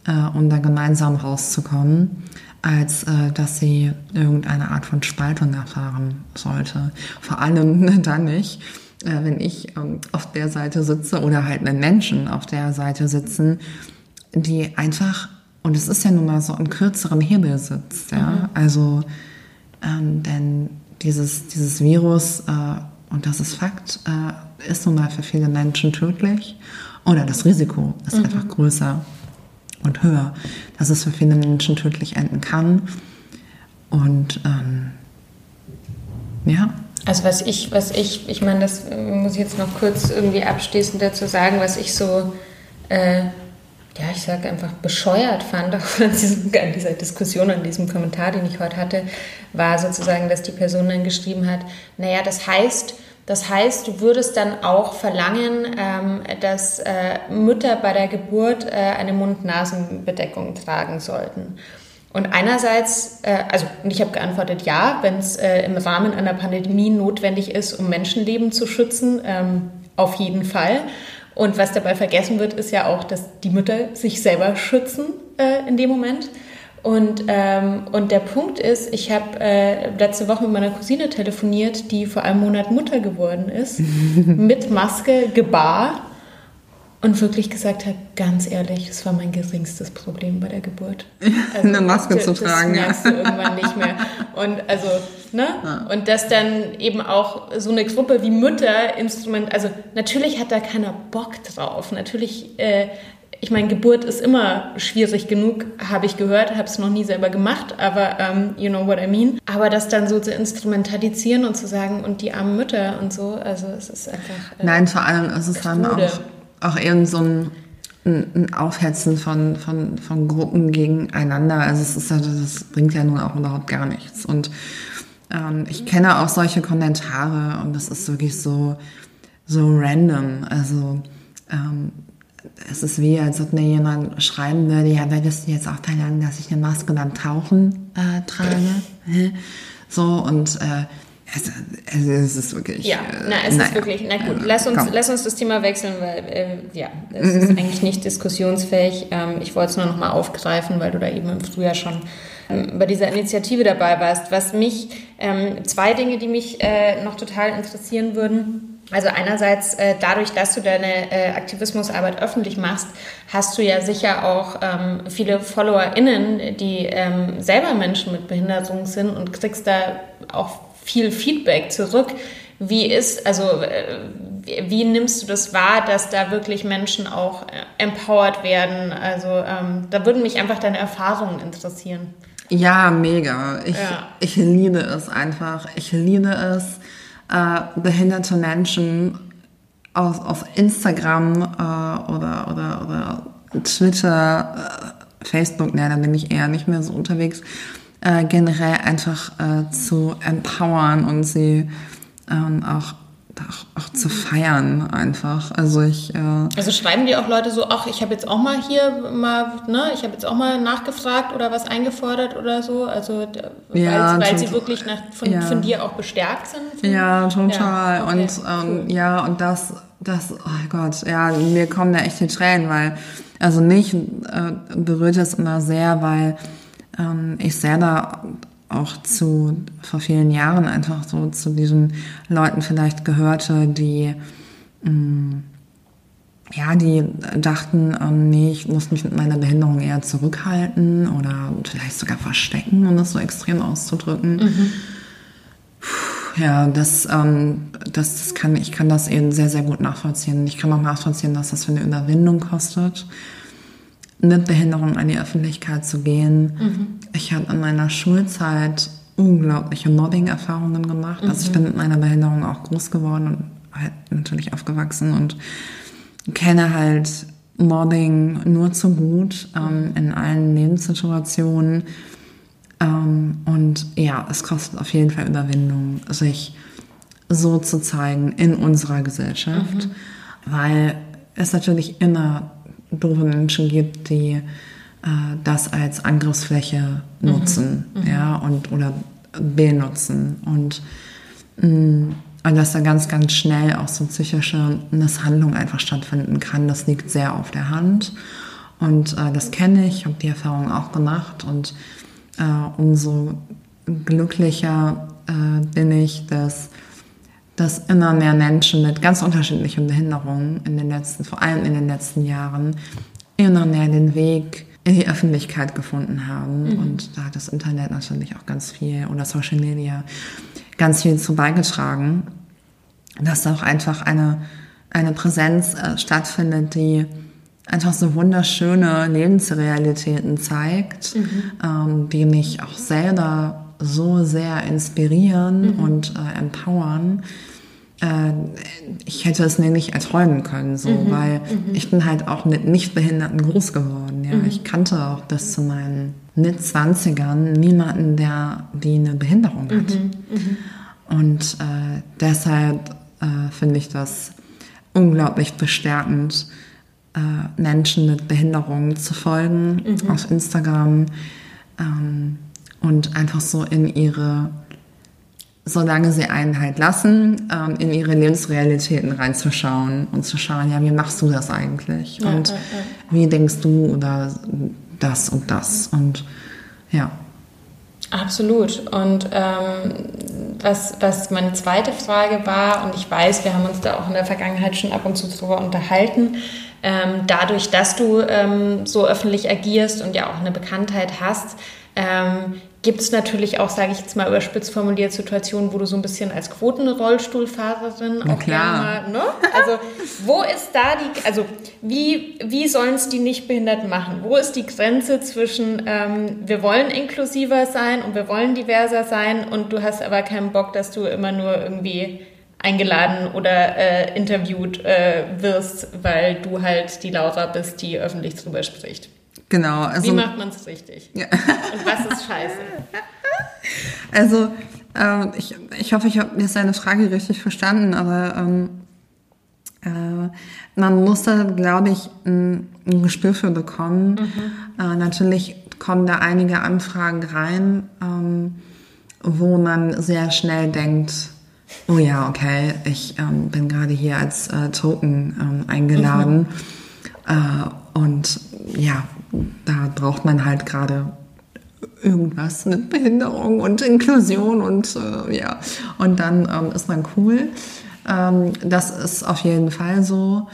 [0.06, 2.24] äh, um da gemeinsam rauszukommen,
[2.62, 6.92] als äh, dass sie irgendeine Art von Spaltung erfahren sollte.
[7.20, 8.60] Vor allem dann nicht,
[9.04, 13.08] äh, wenn ich ähm, auf der Seite sitze oder halt wenn Menschen auf der Seite
[13.08, 13.60] sitzen,
[14.34, 15.28] die einfach,
[15.62, 19.02] und es ist ja nun mal so ein kürzeren Hebel sitzt, ja, also
[19.82, 20.70] ähm, denn
[21.02, 25.92] dieses, dieses Virus, äh, und das ist Fakt, äh, ist nun mal für viele Menschen
[25.92, 26.56] tödlich.
[27.04, 29.04] Oder das Risiko ist einfach größer
[29.82, 30.34] und höher,
[30.78, 32.82] dass es für viele Menschen tödlich enden kann.
[33.90, 34.92] Und ähm,
[36.44, 36.72] ja,
[37.04, 40.44] Also was ich, was ich, ich meine, das äh, muss ich jetzt noch kurz irgendwie
[40.44, 42.32] abschließend dazu sagen, was ich so,
[42.88, 43.24] äh,
[43.98, 48.32] ja, ich sage einfach bescheuert fand, auch an, diesem, an dieser Diskussion, an diesem Kommentar,
[48.32, 49.04] den ich heute hatte,
[49.52, 51.60] war sozusagen, dass die Person dann geschrieben hat,
[51.98, 52.94] naja, das heißt,
[53.26, 58.70] das heißt, du würdest dann auch verlangen, ähm, dass äh, Mütter bei der Geburt äh,
[58.70, 61.56] eine Mund-Nasen-Bedeckung tragen sollten.
[62.12, 66.34] Und einerseits, äh, also und ich habe geantwortet, ja, wenn es äh, im Rahmen einer
[66.34, 70.80] Pandemie notwendig ist, um Menschenleben zu schützen, ähm, auf jeden Fall.
[71.34, 75.06] Und was dabei vergessen wird, ist ja auch, dass die Mütter sich selber schützen
[75.38, 76.28] äh, in dem Moment.
[76.82, 81.92] Und, ähm, und der Punkt ist, ich habe äh, letzte Woche mit meiner Cousine telefoniert,
[81.92, 83.80] die vor einem Monat Mutter geworden ist,
[84.26, 86.11] mit Maske, Gebar
[87.02, 91.04] und wirklich gesagt hat, ganz ehrlich, das war mein geringstes Problem bei der Geburt.
[91.52, 92.82] Also, Eine Maske das, zu tragen, Das ja.
[92.82, 93.96] merkst du irgendwann nicht mehr.
[94.36, 94.88] Und also,
[95.32, 95.88] ne?
[95.92, 100.60] Und dass dann eben auch so eine Gruppe wie Mütter Instrument, also natürlich hat da
[100.60, 101.90] keiner Bock drauf.
[101.90, 102.86] Natürlich, äh,
[103.40, 107.30] ich meine, Geburt ist immer schwierig genug, habe ich gehört, habe es noch nie selber
[107.30, 109.40] gemacht, aber ähm, you know what I mean.
[109.52, 113.34] Aber das dann so zu instrumentalisieren und zu sagen, und die armen Mütter und so,
[113.34, 114.52] also es ist einfach.
[114.60, 115.98] Äh, Nein, vor allem ist es dann auch,
[116.64, 117.50] auch eben so ein,
[118.04, 121.60] ein, ein Aufhetzen von, von, von Gruppen gegeneinander.
[121.60, 124.24] Also es ist das bringt ja nun auch überhaupt gar nichts.
[124.24, 124.50] Und
[125.30, 128.76] ähm, ich kenne auch solche Kommentare und das ist wirklich so,
[129.46, 130.44] so random.
[130.48, 131.02] Also
[131.50, 131.92] ähm,
[132.70, 136.20] es ist wie, als ob mir jemand schreiben würde, ja, würdest du jetzt auch verlangen,
[136.20, 138.56] dass ich eine Maske beim Tauchen äh, trage?
[139.88, 140.86] So, und äh,
[141.34, 141.50] es,
[141.94, 142.86] es, es ist wirklich...
[142.86, 143.68] Ja, äh, na, es naja.
[143.68, 144.88] ist wirklich, na gut, lass uns, Komm.
[144.92, 146.46] lass uns das Thema wechseln, weil, äh,
[146.78, 149.06] ja, es ist eigentlich nicht diskussionsfähig.
[149.10, 152.02] Ähm, ich wollte es nur noch mal aufgreifen, weil du da eben im Frühjahr schon
[152.50, 154.30] ähm, bei dieser Initiative dabei warst.
[154.30, 158.80] Was mich, ähm, zwei Dinge, die mich äh, noch total interessieren würden.
[158.90, 162.88] Also einerseits äh, dadurch, dass du deine äh, Aktivismusarbeit öffentlich machst,
[163.32, 169.16] hast du ja sicher auch ähm, viele FollowerInnen, die ähm, selber Menschen mit Behinderung sind
[169.16, 172.08] und kriegst da auch viel Feedback zurück.
[172.58, 173.98] Wie ist, also äh,
[174.68, 178.92] wie nimmst du das wahr, dass da wirklich Menschen auch äh, empowered werden?
[178.92, 182.14] Also ähm, da würden mich einfach deine Erfahrungen interessieren.
[182.48, 183.60] Ja, mega.
[183.64, 184.08] Ich, ja.
[184.20, 185.66] ich liebe es einfach.
[185.74, 186.78] Ich liebe es,
[187.32, 189.18] äh, behinderte Menschen
[189.94, 193.26] auf, auf Instagram äh, oder, oder, oder
[193.64, 194.54] Twitter,
[195.22, 197.42] äh, Facebook, ne, da bin ich eher nicht mehr so unterwegs,
[198.02, 201.70] äh, generell einfach äh, zu empowern und sie
[202.30, 202.94] ähm, auch
[203.40, 205.52] auch, auch, zu feiern einfach.
[205.52, 206.14] Also ich.
[206.14, 206.18] Äh
[206.56, 209.84] also schreiben die auch Leute so, ach, ich habe jetzt auch mal hier mal, ne,
[209.94, 212.84] ich habe jetzt auch mal nachgefragt oder was eingefordert oder so.
[212.84, 213.26] Also
[213.68, 215.40] weil, ja, weil sie wirklich nach, von, ja.
[215.40, 216.92] von, dir auch bestärkt sind.
[216.92, 217.50] Ja, total.
[217.50, 218.92] Ja, okay, und ähm, cool.
[218.92, 222.98] ja, und das, das, oh Gott, ja, mir kommen da echt die Tränen, weil,
[223.38, 223.98] also mich äh,
[224.76, 226.36] berührt es immer sehr, weil
[227.38, 228.24] ich selber
[228.72, 231.92] auch zu, vor vielen Jahren einfach so zu diesen
[232.28, 234.14] Leuten vielleicht gehörte, die,
[234.82, 235.32] mm,
[236.54, 237.04] ja, die
[237.38, 242.86] dachten, ähm, nee, ich muss mich mit meiner Behinderung eher zurückhalten oder vielleicht sogar verstecken,
[242.86, 244.36] um das so extrem auszudrücken.
[244.36, 244.72] Mhm.
[246.36, 250.46] Ja, das, ähm, das, das kann, ich kann das eben sehr, sehr gut nachvollziehen.
[250.46, 253.06] Ich kann auch nachvollziehen, dass das für eine Überwindung kostet
[254.22, 256.52] mit Behinderung an die Öffentlichkeit zu gehen.
[256.58, 256.86] Mhm.
[257.12, 261.24] Ich habe in meiner Schulzeit unglaubliche Mobbing-Erfahrungen gemacht.
[261.24, 261.28] Mhm.
[261.28, 261.54] Also ich mhm.
[261.54, 265.36] bin mit meiner Behinderung auch groß geworden und halt natürlich aufgewachsen und
[266.34, 267.26] kenne halt
[267.58, 271.82] Mobbing nur zu gut ähm, in allen Lebenssituationen.
[272.80, 276.54] Ähm, und ja, es kostet auf jeden Fall Überwindung, sich
[277.28, 279.90] so zu zeigen in unserer Gesellschaft, mhm.
[280.46, 280.96] weil
[281.34, 282.51] es natürlich immer
[282.92, 285.08] doofe Menschen gibt, die äh,
[285.44, 288.00] das als Angriffsfläche nutzen, mhm.
[288.00, 288.06] mhm.
[288.06, 288.92] ja, und oder
[289.32, 290.82] benutzen und
[291.56, 292.14] mh, mm,
[292.44, 297.08] und dass da ganz, ganz schnell auch so psychische Misshandlung einfach stattfinden kann, das liegt
[297.10, 298.12] sehr auf der Hand.
[298.80, 301.44] Und äh, das kenne ich, habe die Erfahrung auch gemacht.
[301.44, 301.74] Und
[302.38, 302.42] äh,
[302.78, 303.38] umso
[303.86, 306.70] glücklicher äh, bin ich, dass
[307.56, 311.86] dass immer mehr Menschen mit ganz unterschiedlichen Behinderungen in den letzten, vor allem in den
[311.86, 312.76] letzten Jahren,
[313.36, 316.64] immer mehr den Weg in die Öffentlichkeit gefunden haben.
[316.64, 316.78] Mhm.
[316.78, 320.04] Und da hat das Internet natürlich auch ganz viel oder Social Media
[320.76, 322.24] ganz viel zu beigetragen,
[323.20, 324.42] dass da auch einfach eine,
[324.90, 327.06] eine Präsenz äh, stattfindet, die
[327.66, 331.42] einfach so wunderschöne Lebensrealitäten zeigt, mhm.
[331.62, 335.78] ähm, die mich auch selber so sehr inspirieren mhm.
[335.80, 337.22] und äh, empowern.
[338.00, 338.32] Äh,
[339.06, 341.10] ich hätte es mir nicht erträumen können, so, mhm.
[341.10, 341.74] weil mhm.
[341.74, 344.24] ich bin halt auch mit Nichtbehinderten groß geworden.
[344.24, 344.46] Ja, mhm.
[344.46, 349.70] ich kannte auch bis zu meinen mit 20ern niemanden, der die eine Behinderung hat.
[349.70, 350.10] Mhm.
[350.30, 350.56] Mhm.
[351.08, 354.32] Und äh, deshalb äh, finde ich das
[354.94, 356.46] unglaublich bestärkend,
[357.14, 361.06] äh, Menschen mit Behinderungen zu folgen auf Instagram.
[361.78, 362.38] Ähm,
[362.82, 364.50] und einfach so in ihre,
[365.64, 370.90] solange sie einen halt lassen, ähm, in ihre Lebensrealitäten reinzuschauen und zu schauen, ja, wie
[370.90, 372.18] machst du das eigentlich?
[372.18, 372.60] Ja, und ja, ja.
[373.10, 374.32] wie denkst du oder
[374.98, 375.88] das und das?
[375.88, 376.24] Und
[376.90, 377.10] ja.
[378.10, 378.80] Absolut.
[378.92, 379.94] Und ähm,
[380.60, 384.12] was, was meine zweite Frage war, und ich weiß, wir haben uns da auch in
[384.12, 386.36] der Vergangenheit schon ab und zu darüber unterhalten,
[386.82, 391.56] ähm, dadurch, dass du ähm, so öffentlich agierst und ja auch eine Bekanntheit hast,
[391.94, 395.94] ähm, gibt es natürlich auch, sage ich jetzt mal überspitzt formuliert, Situationen, wo du so
[395.94, 398.82] ein bisschen als Quotenrollstuhlfahrerin auch klar.
[398.82, 399.22] Mal, ne?
[399.54, 399.78] Also
[400.24, 401.44] wo ist da die, also
[401.80, 404.20] wie, wie sollen es die Nichtbehinderten machen?
[404.22, 409.48] Wo ist die Grenze zwischen ähm, wir wollen inklusiver sein und wir wollen diverser sein
[409.48, 412.26] und du hast aber keinen Bock, dass du immer nur irgendwie
[412.58, 418.62] eingeladen oder äh, interviewt äh, wirst, weil du halt die Laura bist, die öffentlich drüber
[418.62, 419.08] spricht.
[419.52, 419.82] Genau.
[419.82, 421.10] Also, Wie macht man es richtig?
[421.12, 421.26] Ja.
[421.30, 422.56] Und was ist scheiße?
[424.10, 424.48] Also,
[424.94, 428.70] ähm, ich, ich hoffe, ich habe jetzt deine Frage richtig verstanden, aber ähm,
[429.82, 430.30] äh,
[430.80, 434.14] man muss da, glaube ich, ein, ein, Gespür für bekommen.
[434.14, 434.82] Mhm.
[434.82, 438.54] Äh, natürlich kommen da einige Anfragen rein, ähm,
[439.22, 441.28] wo man sehr schnell denkt,
[441.88, 446.38] oh ja, okay, ich ähm, bin gerade hier als äh, Token ähm, eingeladen.
[446.38, 446.46] Mhm.
[447.26, 448.40] Äh, und
[448.74, 449.04] ja,
[449.64, 451.12] da braucht man halt gerade
[452.02, 455.58] irgendwas mit Behinderung und Inklusion und äh, ja,
[455.98, 457.48] und dann ähm, ist man cool.
[458.08, 460.48] Ähm, das ist auf jeden Fall so.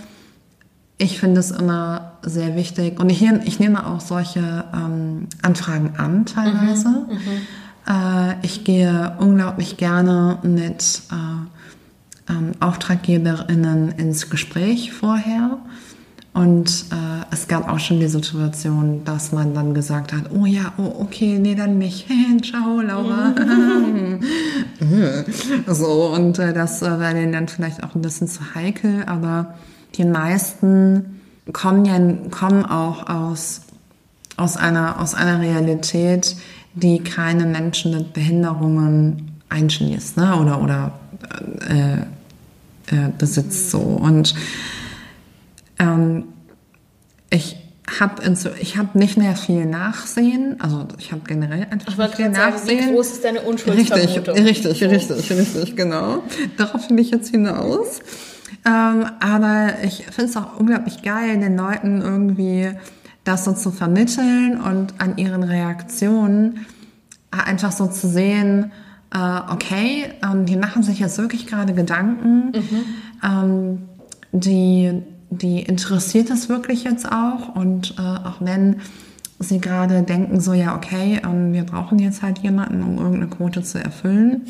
[0.99, 6.27] Ich finde es immer sehr wichtig und ich, ich nehme auch solche ähm, Anfragen an
[6.27, 6.89] teilweise.
[6.89, 7.19] Mhm,
[7.89, 15.59] äh, ich gehe unglaublich gerne mit äh, ähm, AuftraggeberInnen ins Gespräch vorher.
[16.39, 20.73] Und äh, es gab auch schon die Situation, dass man dann gesagt hat, oh ja,
[20.77, 22.07] oh, okay, nee, dann nicht.
[22.45, 23.35] Ciao, Laura.
[25.67, 29.55] so, und äh, das äh, wäre denen dann vielleicht auch ein bisschen zu heikel, aber
[29.97, 31.23] die meisten
[31.53, 31.99] kommen ja
[32.31, 33.63] kommen auch aus,
[34.37, 36.37] aus, einer, aus einer Realität,
[36.75, 40.37] die keine Menschen mit Behinderungen einschließt ne?
[40.37, 40.93] oder, oder
[41.69, 42.03] äh,
[42.95, 43.81] äh, besitzt so.
[43.81, 44.37] Und
[45.79, 46.25] ähm,
[47.31, 47.57] ich
[48.01, 48.23] habe
[48.61, 52.79] ich hab nicht mehr viel Nachsehen, also ich habe generell einfach ich nicht viel Nachsehen.
[52.79, 54.35] Sagen, wie groß ist deine Unschuldsvermutung?
[54.35, 56.23] Richtig, richtig, richtig, richtig, genau.
[56.57, 58.01] Darauf will ich jetzt hinaus.
[58.67, 62.73] Ähm, aber ich finde es auch unglaublich geil, den Leuten irgendwie
[63.25, 66.67] das so zu vermitteln und an ihren Reaktionen
[67.31, 68.73] einfach so zu sehen,
[69.13, 72.85] äh, okay, ähm, die machen sich jetzt wirklich gerade Gedanken, mhm.
[73.23, 73.79] ähm,
[74.33, 78.77] die, die interessiert das wirklich jetzt auch und äh, auch wenn
[79.39, 83.63] sie gerade denken, so ja, okay, ähm, wir brauchen jetzt halt jemanden, um irgendeine Quote
[83.63, 84.43] zu erfüllen,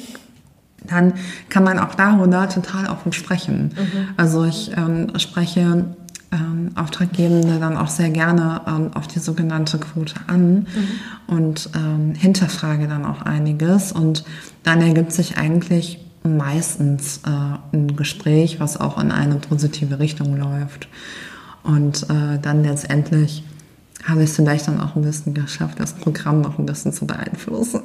[0.87, 1.14] dann
[1.49, 3.74] kann man auch darüber total offen sprechen.
[3.74, 4.09] Mhm.
[4.16, 5.85] Also ich ähm, spreche
[6.31, 10.66] ähm, Auftraggebende dann auch sehr gerne ähm, auf die sogenannte Quote an mhm.
[11.26, 13.93] und ähm, hinterfrage dann auch einiges.
[13.93, 14.24] Und
[14.62, 20.89] dann ergibt sich eigentlich meistens äh, ein Gespräch, was auch in eine positive Richtung läuft.
[21.62, 23.45] Und äh, dann letztendlich
[24.07, 27.07] habe ich es vielleicht dann auch ein bisschen geschafft, das Programm noch ein bisschen zu
[27.07, 27.83] beeinflussen.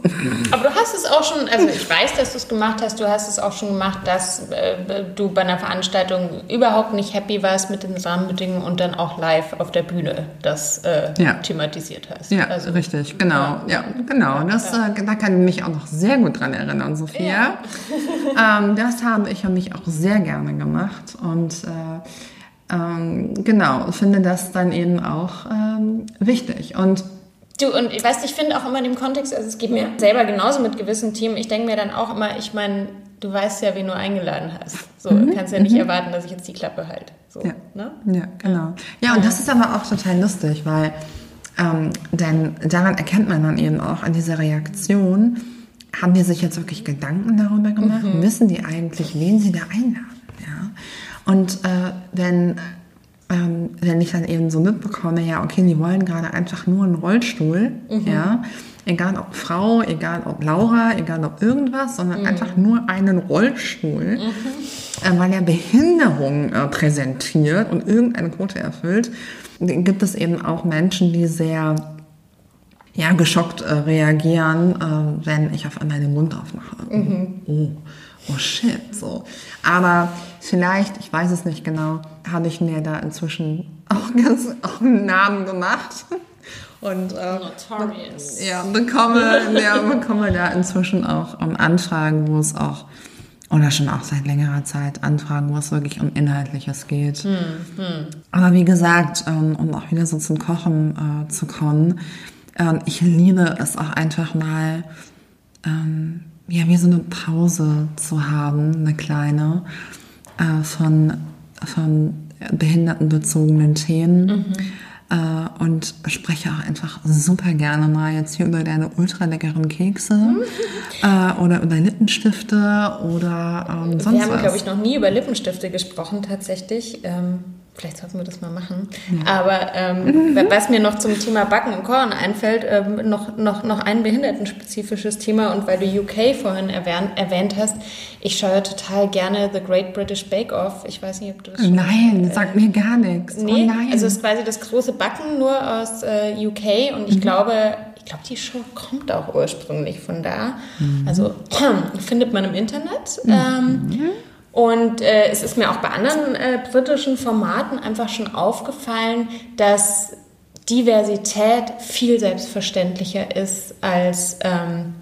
[0.51, 3.07] Aber du hast es auch schon, also ich weiß, dass du es gemacht hast, du
[3.07, 7.69] hast es auch schon gemacht, dass äh, du bei einer Veranstaltung überhaupt nicht happy warst
[7.69, 11.33] mit den Rahmenbedingungen und dann auch live auf der Bühne das äh, ja.
[11.35, 12.31] thematisiert hast.
[12.31, 13.61] Ja, also, richtig, genau.
[13.67, 14.43] Ja, ja genau.
[14.43, 14.87] Das, ja.
[14.87, 17.57] Äh, da kann ich mich auch noch sehr gut dran erinnern, Sophia.
[18.37, 21.99] ähm, das habe ich und mich auch sehr gerne gemacht und äh,
[22.71, 26.75] ähm, genau, finde das dann eben auch ähm, wichtig.
[26.75, 27.03] Und
[27.61, 29.87] Du, und ich weiß, ich finde auch immer in dem Kontext, also es geht mir
[29.97, 32.87] selber genauso mit gewissen Themen, ich denke mir dann auch immer, ich meine,
[33.19, 34.87] du weißt ja, wen du eingeladen hast.
[35.01, 35.35] So, mhm.
[35.35, 35.81] kannst ja nicht mhm.
[35.81, 37.13] erwarten, dass ich jetzt die Klappe halte.
[37.29, 37.53] So, ja.
[37.75, 37.91] Ne?
[38.07, 38.73] ja, genau.
[39.01, 40.93] Ja, und das ist aber auch total lustig, weil
[41.57, 45.39] ähm, denn daran erkennt man dann eben auch an dieser Reaktion,
[46.01, 48.03] haben die sich jetzt wirklich Gedanken darüber gemacht?
[48.03, 48.21] Mhm.
[48.23, 50.12] Wissen die eigentlich, wen sie da einladen?
[51.25, 52.55] Und äh, wenn,
[53.29, 56.95] ähm, wenn ich dann eben so mitbekomme, ja, okay, die wollen gerade einfach nur einen
[56.95, 58.07] Rollstuhl, mhm.
[58.07, 58.43] ja,
[58.85, 62.25] egal ob Frau, egal ob Laura, egal ob irgendwas, sondern mhm.
[62.25, 65.15] einfach nur einen Rollstuhl, mhm.
[65.15, 69.11] äh, weil er Behinderung äh, präsentiert und irgendeine Quote erfüllt,
[69.59, 71.75] gibt es eben auch Menschen, die sehr
[72.95, 76.75] ja, geschockt äh, reagieren, äh, wenn ich auf einmal den Mund aufmache.
[76.89, 77.27] Mhm.
[77.45, 77.69] Oh
[78.29, 79.23] oh shit, so.
[79.63, 80.09] Aber
[80.39, 85.05] vielleicht, ich weiß es nicht genau, habe ich mir da inzwischen auch, ganz, auch einen
[85.05, 86.05] Namen gemacht.
[86.81, 87.39] Und äh,
[88.45, 92.85] ja, bekomme, ja, bekomme da inzwischen auch um Anfragen, wo es auch,
[93.49, 97.19] oder schon auch seit längerer Zeit Anfragen, wo es wirklich um Inhaltliches geht.
[97.19, 97.37] Hm,
[97.77, 98.07] hm.
[98.31, 102.01] Aber wie gesagt, ähm, um auch wieder so zum Kochen äh, zu kommen,
[102.57, 104.83] ähm, ich liebe es auch einfach mal,
[105.65, 109.63] ähm, ja, wie so eine Pause zu haben, eine kleine,
[110.37, 111.13] äh, von,
[111.65, 112.13] von
[112.51, 114.25] behindertenbezogenen Themen.
[114.25, 114.45] Mhm.
[115.09, 120.13] Äh, und spreche auch einfach super gerne mal jetzt hier über deine ultra leckeren Kekse
[120.13, 120.43] mhm.
[121.01, 125.71] äh, oder über Lippenstifte oder ähm, sonst Wir haben, glaube ich, noch nie über Lippenstifte
[125.71, 126.99] gesprochen tatsächlich.
[127.03, 127.39] Ähm
[127.75, 128.87] Vielleicht sollten wir das mal machen.
[129.25, 129.39] Ja.
[129.39, 130.47] Aber ähm, mhm.
[130.49, 135.17] was mir noch zum Thema Backen und Kochen einfällt, ähm, noch, noch, noch ein behindertenspezifisches
[135.17, 137.75] Thema und weil du UK vorhin erwähnt, erwähnt hast,
[138.21, 140.83] ich schaue total gerne The Great British Bake Off.
[140.87, 143.37] Ich weiß nicht, ob du das schon, Nein, äh, sagt mir gar nichts.
[143.39, 143.89] Oh nee, oh nein.
[143.91, 147.21] also es ist quasi das große Backen nur aus äh, UK und ich mhm.
[147.21, 150.57] glaube, ich glaube, die Show kommt auch ursprünglich von da.
[150.77, 151.07] Mhm.
[151.07, 151.33] Also
[151.99, 153.19] findet man im Internet.
[153.23, 153.31] Mhm.
[153.31, 154.09] Ähm,
[154.53, 159.27] und äh, es ist mir auch bei anderen äh, britischen Formaten einfach schon aufgefallen,
[159.57, 160.11] dass
[160.69, 164.93] Diversität viel selbstverständlicher ist als, ähm,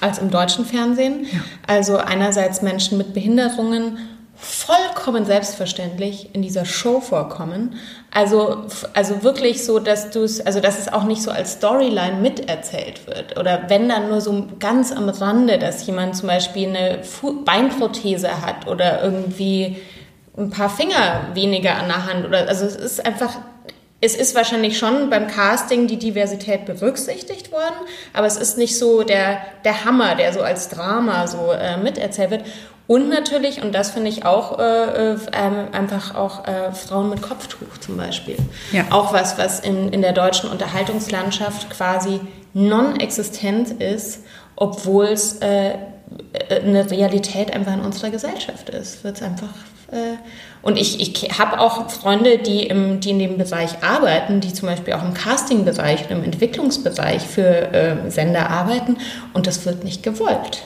[0.00, 1.24] als im deutschen Fernsehen.
[1.24, 1.40] Ja.
[1.66, 3.98] Also einerseits Menschen mit Behinderungen
[4.36, 7.74] vollkommen selbstverständlich in dieser Show vorkommen.
[8.14, 12.20] Also, also wirklich so, dass du es, also dass es auch nicht so als Storyline
[12.20, 13.38] miterzählt wird.
[13.38, 18.42] Oder wenn dann nur so ganz am Rande, dass jemand zum Beispiel eine Fu Beinprothese
[18.42, 19.78] hat oder irgendwie
[20.36, 22.26] ein paar Finger weniger an der Hand.
[22.26, 23.38] Oder also es ist einfach
[24.04, 27.76] es ist wahrscheinlich schon beim Casting die Diversität berücksichtigt worden,
[28.12, 32.32] aber es ist nicht so der, der Hammer, der so als Drama so äh, miterzählt
[32.32, 32.44] wird.
[32.92, 35.16] Und natürlich, und das finde ich auch äh, äh,
[35.72, 38.36] einfach auch äh, Frauen mit Kopftuch zum Beispiel.
[38.70, 38.84] Ja.
[38.90, 42.20] Auch was, was in, in der deutschen Unterhaltungslandschaft quasi
[42.52, 44.24] non-existent ist,
[44.56, 45.72] obwohl es äh,
[46.50, 49.02] eine Realität einfach in unserer Gesellschaft ist.
[49.04, 49.54] Wird einfach
[49.90, 50.18] äh,
[50.60, 54.68] und ich, ich habe auch Freunde, die, im, die in dem Bereich arbeiten, die zum
[54.68, 58.98] Beispiel auch im Casting-Bereich und im Entwicklungsbereich für äh, Sender arbeiten
[59.32, 60.62] und das wird nicht gewollt.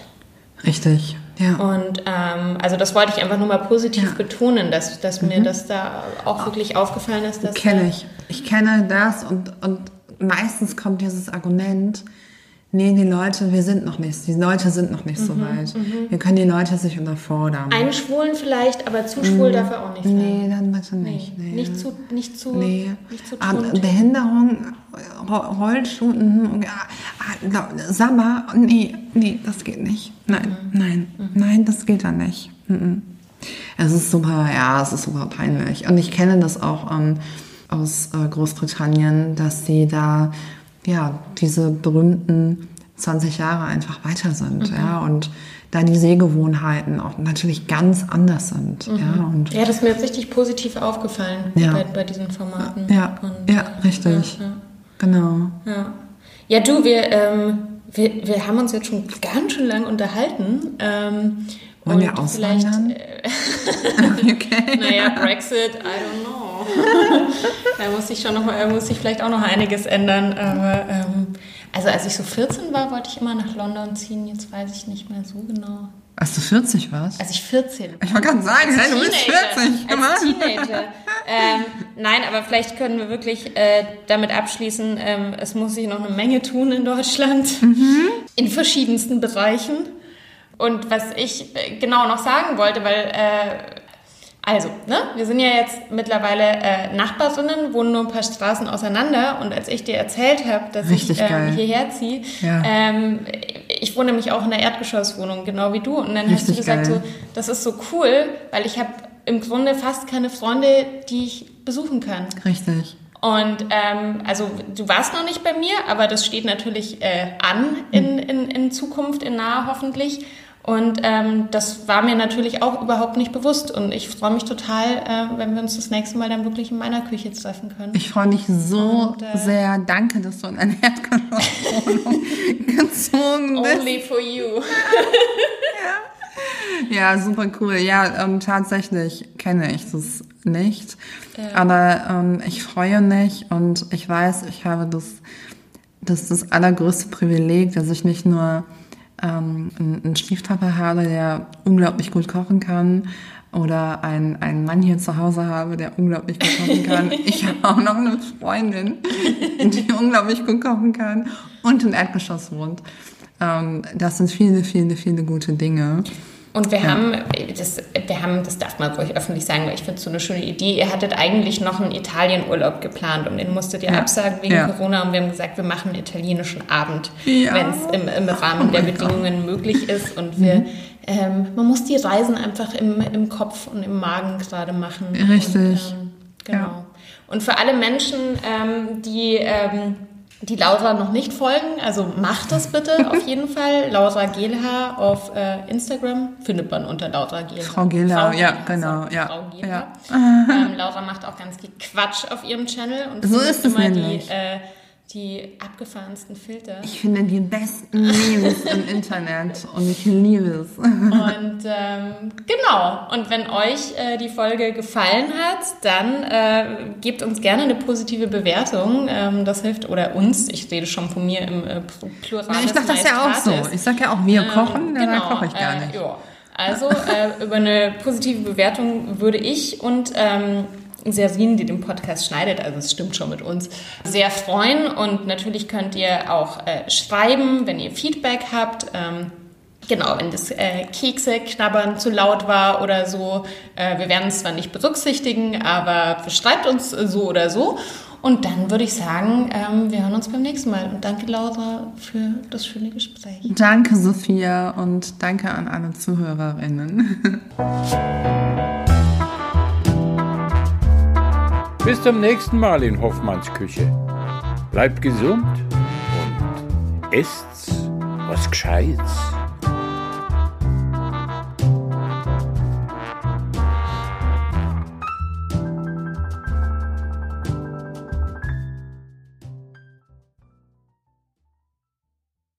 [0.66, 1.56] Richtig, ja.
[1.56, 4.16] Und ähm, also das wollte ich einfach nur mal positiv ja.
[4.16, 5.28] betonen, dass, dass mhm.
[5.28, 7.44] mir das da auch wirklich aufgefallen ist.
[7.44, 8.06] Dass kenne ich.
[8.28, 9.80] Ich kenne das und, und
[10.18, 12.04] meistens kommt dieses Argument,
[12.72, 15.74] Nee, die Leute, wir sind noch nicht, die Leute sind noch nicht mhm, so weit.
[15.74, 16.10] Mhm.
[16.10, 17.72] Wir können die Leute sich unterfordern.
[17.72, 19.52] Einschwulen vielleicht, aber zu schwul mhm.
[19.52, 20.16] darf er auch nicht sein.
[20.16, 21.38] Nee, dann bitte nicht.
[21.38, 21.44] Nee.
[21.44, 21.56] Nee.
[21.56, 22.90] Nicht zu, nicht zu, nee.
[23.10, 24.74] nicht zu ah, Behinderung,
[25.28, 30.12] Rollstuhl, mhm, ah, Sabber, nee, nee, das geht nicht.
[30.26, 30.78] Nein, mhm.
[30.78, 31.30] nein, mhm.
[31.34, 32.50] nein, das geht dann nicht.
[33.78, 35.88] Es ist super, ja, es ist super peinlich.
[35.88, 37.18] Und ich kenne das auch ähm,
[37.68, 40.32] aus äh, Großbritannien, dass sie da
[40.86, 44.76] ja, diese berühmten 20 Jahre einfach weiter sind, mhm.
[44.76, 45.30] ja, und
[45.70, 48.98] da die Sehgewohnheiten auch natürlich ganz anders sind, mhm.
[48.98, 49.24] ja.
[49.24, 51.72] Und ja, das ist mir jetzt richtig positiv aufgefallen ja.
[51.72, 52.86] bei, bei diesen Formaten.
[52.88, 54.38] Ja, und, ja, richtig.
[54.38, 54.52] Ja, ja.
[54.98, 55.50] Genau.
[55.66, 55.92] Ja.
[56.48, 57.58] ja, du, wir, ähm,
[57.92, 60.76] wir, wir haben uns jetzt schon ganz schön lang unterhalten.
[60.78, 61.46] Ähm,
[61.84, 62.90] Wollen wir auswandern?
[62.90, 63.22] Äh,
[64.32, 64.78] okay.
[64.78, 66.35] naja, Brexit, I don't know.
[67.78, 70.32] da muss ich schon noch mal, muss ich vielleicht auch noch einiges ändern.
[70.36, 71.26] Aber ähm,
[71.72, 74.26] also als ich so 14 war, wollte ich immer nach London ziehen.
[74.26, 75.88] Jetzt weiß ich nicht mehr so genau.
[76.18, 77.20] Als du 40 warst?
[77.20, 79.90] Als ich 14 Ich wollte gerade sagen, hey, du bist 40.
[79.90, 80.84] Als Teenager.
[81.26, 81.64] ähm,
[81.96, 86.14] nein, aber vielleicht können wir wirklich äh, damit abschließen, ähm, es muss sich noch eine
[86.14, 87.60] Menge tun in Deutschland.
[87.60, 88.08] Mhm.
[88.34, 89.76] In verschiedensten Bereichen.
[90.56, 93.80] Und was ich äh, genau noch sagen wollte, weil äh,
[94.48, 99.40] also, ne, wir sind ja jetzt mittlerweile äh, Nachbarinnen, wohnen nur ein paar Straßen auseinander.
[99.40, 102.62] Und als ich dir erzählt habe, dass Richtig ich ähm, hierher ziehe, ja.
[102.64, 103.26] ähm,
[103.80, 105.96] ich wohne nämlich auch in der Erdgeschosswohnung, genau wie du.
[105.96, 107.02] Und dann Richtig hast du gesagt, geil.
[107.02, 108.90] so, das ist so cool, weil ich habe
[109.24, 112.26] im Grunde fast keine Freunde, die ich besuchen kann.
[112.44, 112.96] Richtig.
[113.20, 117.78] Und ähm, also du warst noch nicht bei mir, aber das steht natürlich äh, an
[117.90, 120.24] in, in, in Zukunft, in nahe hoffentlich.
[120.66, 123.70] Und ähm, das war mir natürlich auch überhaupt nicht bewusst.
[123.70, 126.78] Und ich freue mich total, äh, wenn wir uns das nächste Mal dann wirklich in
[126.78, 127.92] meiner Küche treffen können.
[127.94, 129.78] Ich freue mich so Und, äh, sehr.
[129.78, 132.20] Danke, dass du in eine Erdgeschosswohnung
[132.66, 133.78] gezogen bist.
[133.78, 134.60] Only for you.
[136.90, 136.90] ja.
[136.90, 137.76] ja, super cool.
[137.76, 140.96] Ja, ähm, tatsächlich kenne ich das nicht.
[141.36, 141.54] Ja.
[141.54, 145.04] Aber ähm, ich freue mich und ich weiß, ich habe das,
[146.00, 148.64] das, das allergrößte Privileg, dass ich nicht nur
[149.22, 153.08] ähm, einen Stiefvater habe, der unglaublich gut kochen kann
[153.52, 157.10] oder einen, einen Mann hier zu Hause habe, der unglaublich gut kochen kann.
[157.24, 158.98] Ich habe auch noch eine Freundin,
[159.60, 161.28] die unglaublich gut kochen kann
[161.62, 162.82] und im Erdgeschoss wohnt.
[163.40, 166.04] Ähm, das sind viele, viele, viele gute Dinge.
[166.56, 166.84] Und wir ja.
[166.84, 167.14] haben,
[167.54, 170.20] das, wir haben, das darf man ruhig öffentlich sagen, weil ich finde es so eine
[170.20, 170.78] schöne Idee.
[170.78, 173.98] Ihr hattet eigentlich noch einen Italienurlaub geplant und den musstet ihr ja.
[173.98, 174.66] absagen wegen ja.
[174.66, 178.70] Corona und wir haben gesagt, wir machen einen italienischen Abend, wenn es im, im, Rahmen
[178.70, 179.54] oh der Bedingungen God.
[179.54, 180.16] möglich ist.
[180.16, 180.66] Und wir, mhm.
[181.06, 185.08] ähm, man muss die Reisen einfach im, im Kopf und im Magen gerade machen.
[185.28, 185.92] Richtig.
[185.92, 186.12] Und, ähm,
[186.42, 186.86] genau.
[187.26, 189.96] Und für alle Menschen, ähm, die ähm,
[190.42, 193.90] die Laura noch nicht folgen, also macht das bitte auf jeden Fall.
[193.90, 197.72] Laura Gehlhaar auf äh, Instagram findet man unter Laura Gehlhaar.
[197.72, 199.06] Frau Gehlhaar, ja, genau.
[199.10, 199.26] Ja.
[199.26, 199.92] Frau Gehlhaar.
[200.10, 200.14] Ja.
[200.14, 203.88] Ähm, Laura macht auch ganz viel Quatsch auf ihrem Channel und so ist es immer
[203.88, 204.26] nämlich.
[204.26, 204.58] die äh,
[205.14, 206.80] die abgefahrensten Filter.
[206.82, 210.76] Ich finde die besten Memes im Internet und ich liebe es.
[210.78, 217.40] Und ähm, genau, und wenn euch äh, die Folge gefallen hat, dann äh, gebt uns
[217.40, 219.06] gerne eine positive Bewertung.
[219.08, 221.82] Ähm, das hilft, oder uns, ich rede schon von mir im äh,
[222.22, 222.46] Plural.
[222.48, 223.52] Ja, ich dachte das ja auch so.
[223.72, 225.94] Ich sage ja auch, wir ähm, kochen, genau, da koche ich gar äh, nicht.
[225.94, 226.16] Ja.
[226.58, 230.64] Also äh, über eine positive Bewertung würde ich und ähm,
[231.12, 233.68] Serin, die den Podcast schneidet, also es stimmt schon mit uns,
[234.04, 234.86] sehr freuen.
[234.86, 238.86] Und natürlich könnt ihr auch äh, schreiben, wenn ihr Feedback habt.
[238.94, 239.32] Ähm,
[239.88, 243.44] Genau, wenn das äh, Kekse knabbern zu laut war oder so.
[243.76, 247.78] Äh, wir werden es zwar nicht berücksichtigen, aber schreibt uns so oder so.
[248.22, 250.90] Und dann würde ich sagen, ähm, wir hören uns beim nächsten Mal.
[250.92, 253.38] Und danke, Laura, für das schöne Gespräch.
[253.44, 257.42] Danke, Sophia, und danke an alle Zuhörerinnen.
[261.86, 263.88] Bis zum nächsten Mal in Hoffmanns Küche.
[264.72, 267.88] Bleibt gesund und esst
[268.28, 269.35] was Gescheites.